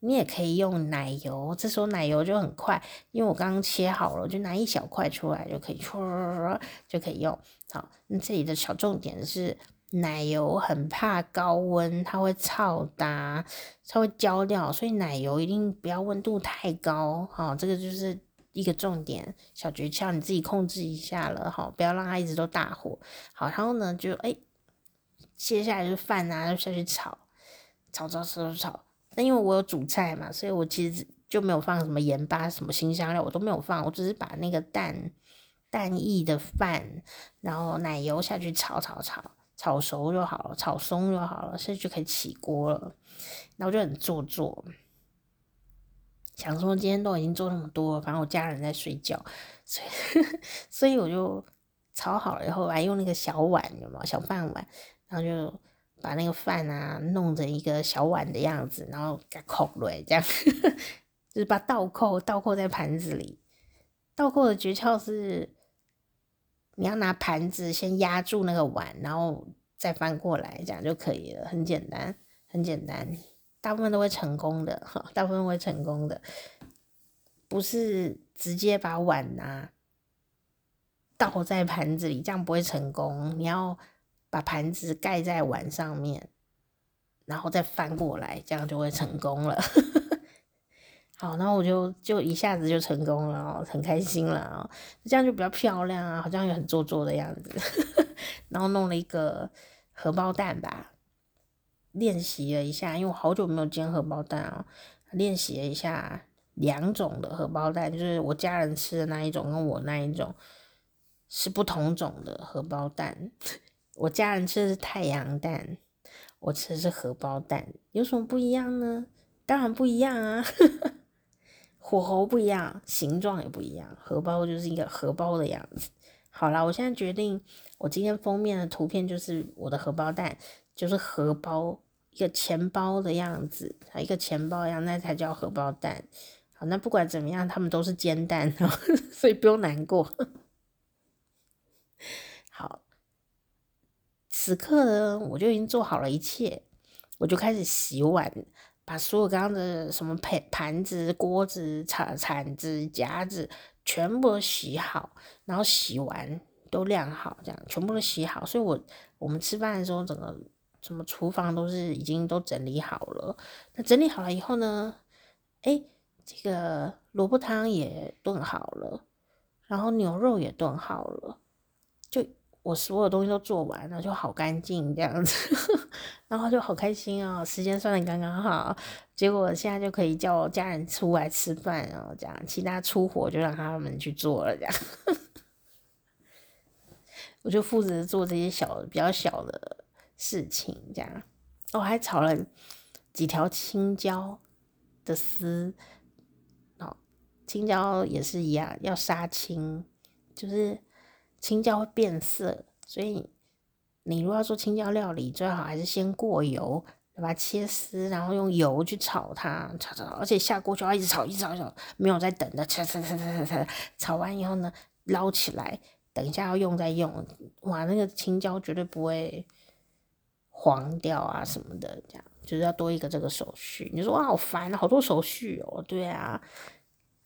[0.00, 5.76] 你也可以用奶油，这时候奶油就很快，因为我刚刚切好了，就拿一小块出来就可以，
[6.88, 7.38] 就可以用。
[7.70, 9.54] 好，那这里的小重点是
[9.90, 13.44] 奶油很怕高温，它会燥搭，
[13.86, 17.28] 它会焦掉，所以奶油一定不要温度太高。
[17.30, 18.18] 好，这个就是。
[18.58, 22.98] 一个重点小诀窍，你自己控制一下了哈，不要让它一直都大火。
[23.32, 24.34] 好，然后呢，就哎，
[25.36, 27.16] 接下来就饭啊，就下去炒，
[27.92, 28.84] 炒炒炒炒炒。
[29.14, 35.12] 那因为我有煮菜嘛，所以我其实就没有放什么盐巴、什么辛香料，我都没有放，我只是把那个蛋
[35.70, 37.04] 蛋液的饭，
[37.40, 39.22] 然后奶油下去炒炒炒，
[39.56, 42.96] 炒熟就好了，炒松就好了，所以就可以起锅了。
[43.56, 44.64] 然后就很做作。
[46.38, 49.22] 想说今天都已经做那么多，反正我家人在睡觉，
[49.64, 50.26] 所以
[50.70, 51.44] 所以我就
[51.94, 54.68] 炒好了以后，还用那个小碗，有没有小饭碗，
[55.08, 55.60] 然后就
[56.00, 60.22] 把那个饭啊弄成一个小碗的样子，然后给它扣来这样，
[61.34, 63.40] 就是把倒扣倒扣在盘子里。
[64.14, 65.52] 倒扣的诀窍是，
[66.76, 69.44] 你要拿盘子先压住那个碗，然后
[69.76, 72.14] 再翻过来，这样就可以了，很简单，
[72.46, 73.16] 很简单。
[73.60, 76.20] 大部分都会成功的，哈，大部分会成功的，
[77.48, 79.70] 不是直接把碗拿
[81.16, 83.34] 倒在盘子里，这样不会成功。
[83.36, 83.76] 你要
[84.30, 86.28] 把盘子盖在碗上面，
[87.24, 89.60] 然后再翻过来，这样就会成功了。
[91.18, 94.70] 好，然后我就就一下子就成功了哦，很开心了哦，
[95.04, 97.50] 这样就比较漂亮啊，好像也很做作的样子。
[98.48, 99.50] 然后弄了一个
[99.92, 100.92] 荷包蛋吧。
[101.98, 104.64] 练习了一下，因为我好久没有煎荷包蛋啊。
[105.12, 106.22] 练习了一下
[106.52, 110.34] 两种的荷包蛋，就是我家人吃的那一种跟我那一种
[111.30, 113.30] 是不同种的荷包蛋。
[113.96, 115.78] 我家人吃的是太阳蛋，
[116.40, 119.06] 我吃的是荷包蛋，有什么不一样呢？
[119.46, 120.44] 当然不一样啊，
[121.80, 125.88] 火候不一样，形状也不一样，荷包就是一个荷包的样子。
[126.28, 127.42] 好啦，我现在决定，
[127.78, 130.36] 我今天封面的图片就是我的荷包蛋，
[130.74, 131.80] 就是荷包
[132.18, 136.02] 一个钱包的样子，一个钱包一样，那才叫荷包蛋。
[136.52, 138.52] 好，那不管怎么样，他们都是煎蛋，
[139.12, 140.12] 所以不用难过。
[142.50, 142.82] 好，
[144.28, 146.64] 此刻呢，我就已经做好了一切，
[147.18, 148.32] 我就开始洗碗，
[148.84, 153.48] 把所有刚刚的什么盘盘子、锅子、铲铲子、夹子。
[153.84, 155.14] 全部都洗好，
[155.46, 156.40] 然后洗完
[156.70, 158.44] 都晾好，这样全部都洗好。
[158.44, 158.78] 所以我
[159.16, 160.36] 我们吃饭的时候，整个
[160.80, 163.36] 什么厨房都是已经都整理好了。
[163.74, 164.94] 那整理好了以后呢，
[165.62, 165.82] 哎，
[166.24, 169.02] 这个萝卜汤也炖好了，
[169.66, 171.38] 然后牛肉也炖好了，
[172.10, 172.24] 就。
[172.62, 175.56] 我所有东西都做完了，就好干净这样子，
[176.28, 178.76] 然后就好开心哦，时间算的刚刚好，
[179.16, 184.74] 结果现在就可以叫家人出来吃饭哦，这样其他出活就让他们去做了，这样，
[187.40, 189.77] 我就负责做这些小比较小的
[190.18, 191.22] 事情，这样，
[191.72, 192.36] 我还炒了
[193.14, 194.38] 几条青椒
[195.06, 195.72] 的丝，
[196.76, 196.98] 哦，
[197.46, 199.86] 青椒也是一样，要杀青，
[200.34, 200.78] 就是。
[201.40, 203.30] 青椒会变色，所以
[204.02, 206.84] 你如果要做青椒料理，最好还是先过油，
[207.14, 213.66] 把它切丝，然后用油去炒它，炒炒，而且下锅就要一直炒，一直炒，炒，没有在等的，炒炒炒炒炒，
[213.96, 214.72] 炒完以后呢，
[215.04, 215.78] 捞起来，
[216.12, 217.24] 等一下要用再用，
[217.60, 219.46] 哇，那个青椒绝对不会
[220.60, 223.88] 黄掉啊什么的，这样就是要多一个这个手续。
[223.94, 226.40] 你说哇，好烦，好多手续哦，对啊。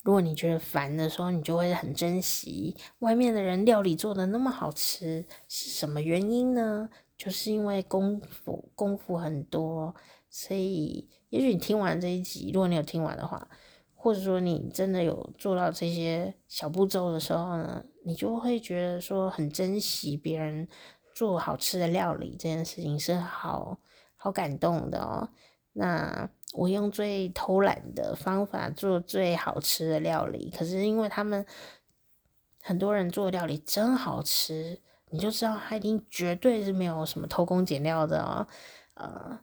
[0.03, 6.91] 如果你觉得烦的时候，你就会很珍惜外面的人料理做的那么好吃，是什么原因呢？
[7.17, 9.95] 就是因为功夫功夫很多，
[10.29, 13.49] 所以也许你听完这一集，如果你有听完的话，
[13.95, 20.69] 或者说你真的有做到这些小步骤的时候呢，你就会觉得说很珍惜别人
[21.23, 23.78] 做好吃的料理这件事情是好
[24.16, 25.28] 好感动的哦。
[25.74, 26.28] 那。
[26.55, 31.47] 我用最偷懒的方法做最好吃的料理，可是因为他们
[32.62, 34.78] 很多人做料理真好吃，
[35.09, 38.47] 你就知道他一定绝对是没有什么偷工减料的哦。
[38.93, 39.40] 呃，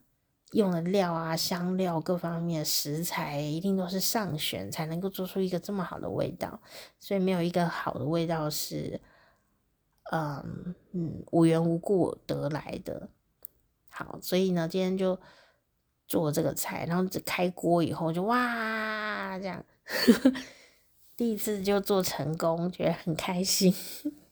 [0.52, 6.62] 用的料啊、香料各方面食材一定都是上选，才能够做出一个这么好的味道。
[7.00, 9.02] 所以没有一个好的味道是，
[10.12, 13.10] 嗯嗯，无缘无故得来的。
[13.90, 15.20] 好，所以呢，今天就。
[16.10, 19.64] 做这个菜，然后只开锅以后就哇，这样
[21.16, 23.72] 第一次就做成功，觉得很开心。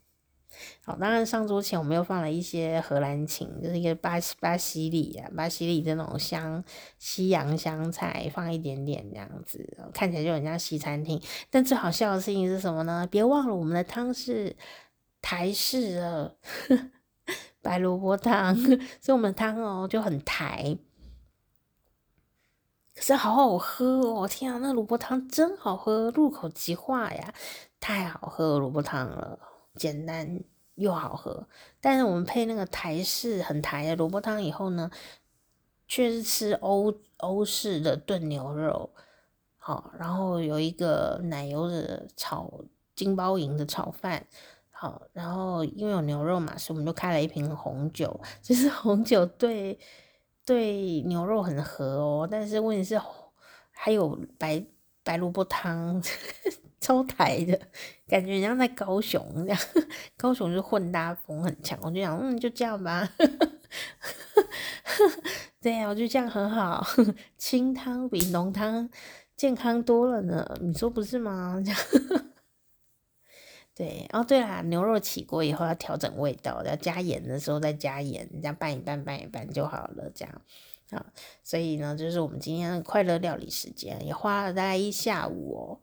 [0.84, 6.64] 好，当然上桌前我们又放了一些荷兰芹，就是一个巴西巴西里啊，巴西里的那种香
[6.98, 11.22] 西洋香菜，放一点点这样子，看起来就很像西餐厅。
[11.52, 13.08] 但最好笑的事情是什么呢？
[13.12, 14.56] 别忘了我们的汤是
[15.22, 16.38] 台式的
[17.61, 18.56] 白萝卜汤，
[19.02, 20.77] 所以我们汤哦就很台。
[22.95, 24.27] 可是好好喝哦！
[24.27, 27.31] 天啊，那萝卜汤真好喝，入口即化呀，
[27.80, 29.38] 太好喝萝卜汤了，
[29.76, 30.39] 简单
[30.73, 31.48] 又好喝。
[31.80, 34.89] 但是我们配那个台式很台的萝卜汤以后呢，
[35.88, 38.89] 却是吃欧欧式的炖牛肉，
[39.57, 42.52] 好，然后有一个奶油的炒
[42.95, 44.26] 金包银的炒饭，
[44.80, 49.80] 好，然后因为有牛肉嘛，所以我们就开了一瓶红酒，就是红酒对。
[50.45, 52.98] 对牛肉很合哦，但是问题是
[53.74, 54.66] 还有白
[55.04, 56.02] 白萝卜汤，
[56.80, 57.60] 超台的
[58.08, 59.60] 感觉，像在高雄这样，
[60.16, 63.10] 高雄就混搭风很强，我就想，嗯，就这样吧，
[65.60, 66.82] 对呀，我觉得这样很好，
[67.38, 68.90] 清汤比浓汤
[69.36, 71.62] 健康多了呢，你说不是吗？
[71.62, 72.27] 这样。
[73.78, 80.41] 对，哦对啦，牛肉起锅以后要调整味道，要加盐的时候再加盐，这样拌一拌拌一拌就好了，这样
[80.90, 81.06] 啊。
[81.44, 85.80] 所以呢，就是我们今天的快乐料理时间也花了大概一下午哦，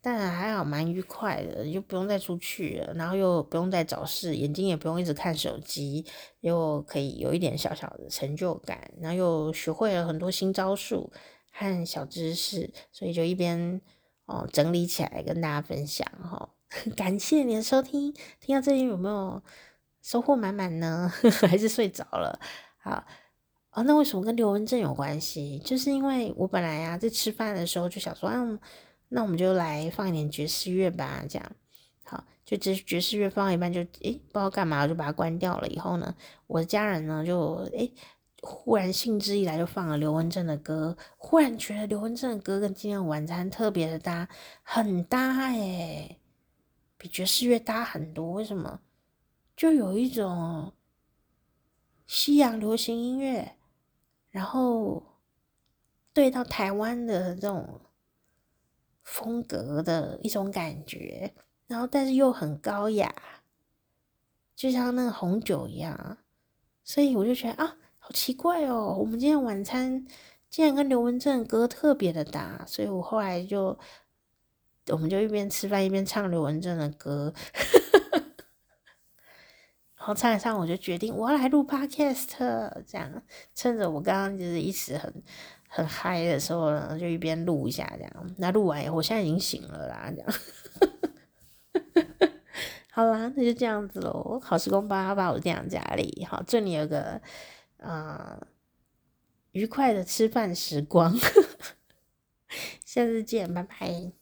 [0.00, 6.06] 但还好蛮愉快的，就不用再出去了，然后又不用再找事，眼睛也不用一直看手机，
[6.40, 11.12] 又可以有一点小小的成就感，然后又学会了很多新招数
[11.52, 13.82] 和小知识，所以就一边
[14.24, 16.38] 哦整理起来跟大家分享哈。
[16.38, 16.48] 哦
[16.96, 19.42] 感谢你的收听，听到这里有没有
[20.02, 21.10] 收获满满呢？
[21.48, 22.38] 还是睡着了？
[22.78, 23.04] 好，
[23.72, 25.58] 哦，那为什么跟刘文正有关系？
[25.64, 28.58] 就是因为我本来呀、啊、在吃饭的时候就想说，啊，
[29.08, 31.52] 那我们就来放一点爵士乐吧，这样。
[32.04, 35.66] 好，就这爵士乐放一半就诶不知道干嘛，我就把它关掉了。
[35.68, 36.14] 以后呢，
[36.46, 37.92] 我的家人呢就诶
[38.42, 44.28] 忽然兴致一来就放了刘文正的歌，忽然觉得刘文正的歌跟今天晚餐特别的搭，
[44.62, 46.16] 很搭哎，
[47.00, 48.32] 比爵士乐搭很多。
[48.32, 48.82] 为什么？
[49.56, 50.74] 就有一种
[52.06, 53.56] 西洋流行音乐，
[54.28, 55.02] 然后
[56.12, 57.80] 对到台湾的这种
[59.02, 61.32] 风格的一种感觉，
[61.66, 63.14] 然后但是又很高雅，
[64.54, 66.18] 就像那个红酒一样，
[66.84, 67.78] 所以我就觉得啊。
[68.02, 70.04] 好奇怪哦，我们今天晚餐
[70.48, 73.78] 竟然跟刘文正的歌特别的搭，所以我后来就，
[74.90, 77.32] 我们就一边吃饭一边唱刘文正的歌，
[79.96, 82.26] 然后唱一唱，我就决定我要来录 podcast，
[82.86, 83.22] 这样
[83.54, 85.22] 趁着我刚刚就是一时很
[85.68, 88.34] 很嗨的时候呢，就一边录一下这样。
[88.38, 90.32] 那录完以后，我现在已经醒了啦，这样。
[92.92, 94.40] 好啦，那就这样子喽。
[94.42, 97.20] 好时光吧吧，我这样家里，好，这里有个。
[97.82, 98.46] 啊、呃，
[99.52, 101.16] 愉快的吃饭时光，
[102.84, 104.19] 下次见，拜拜。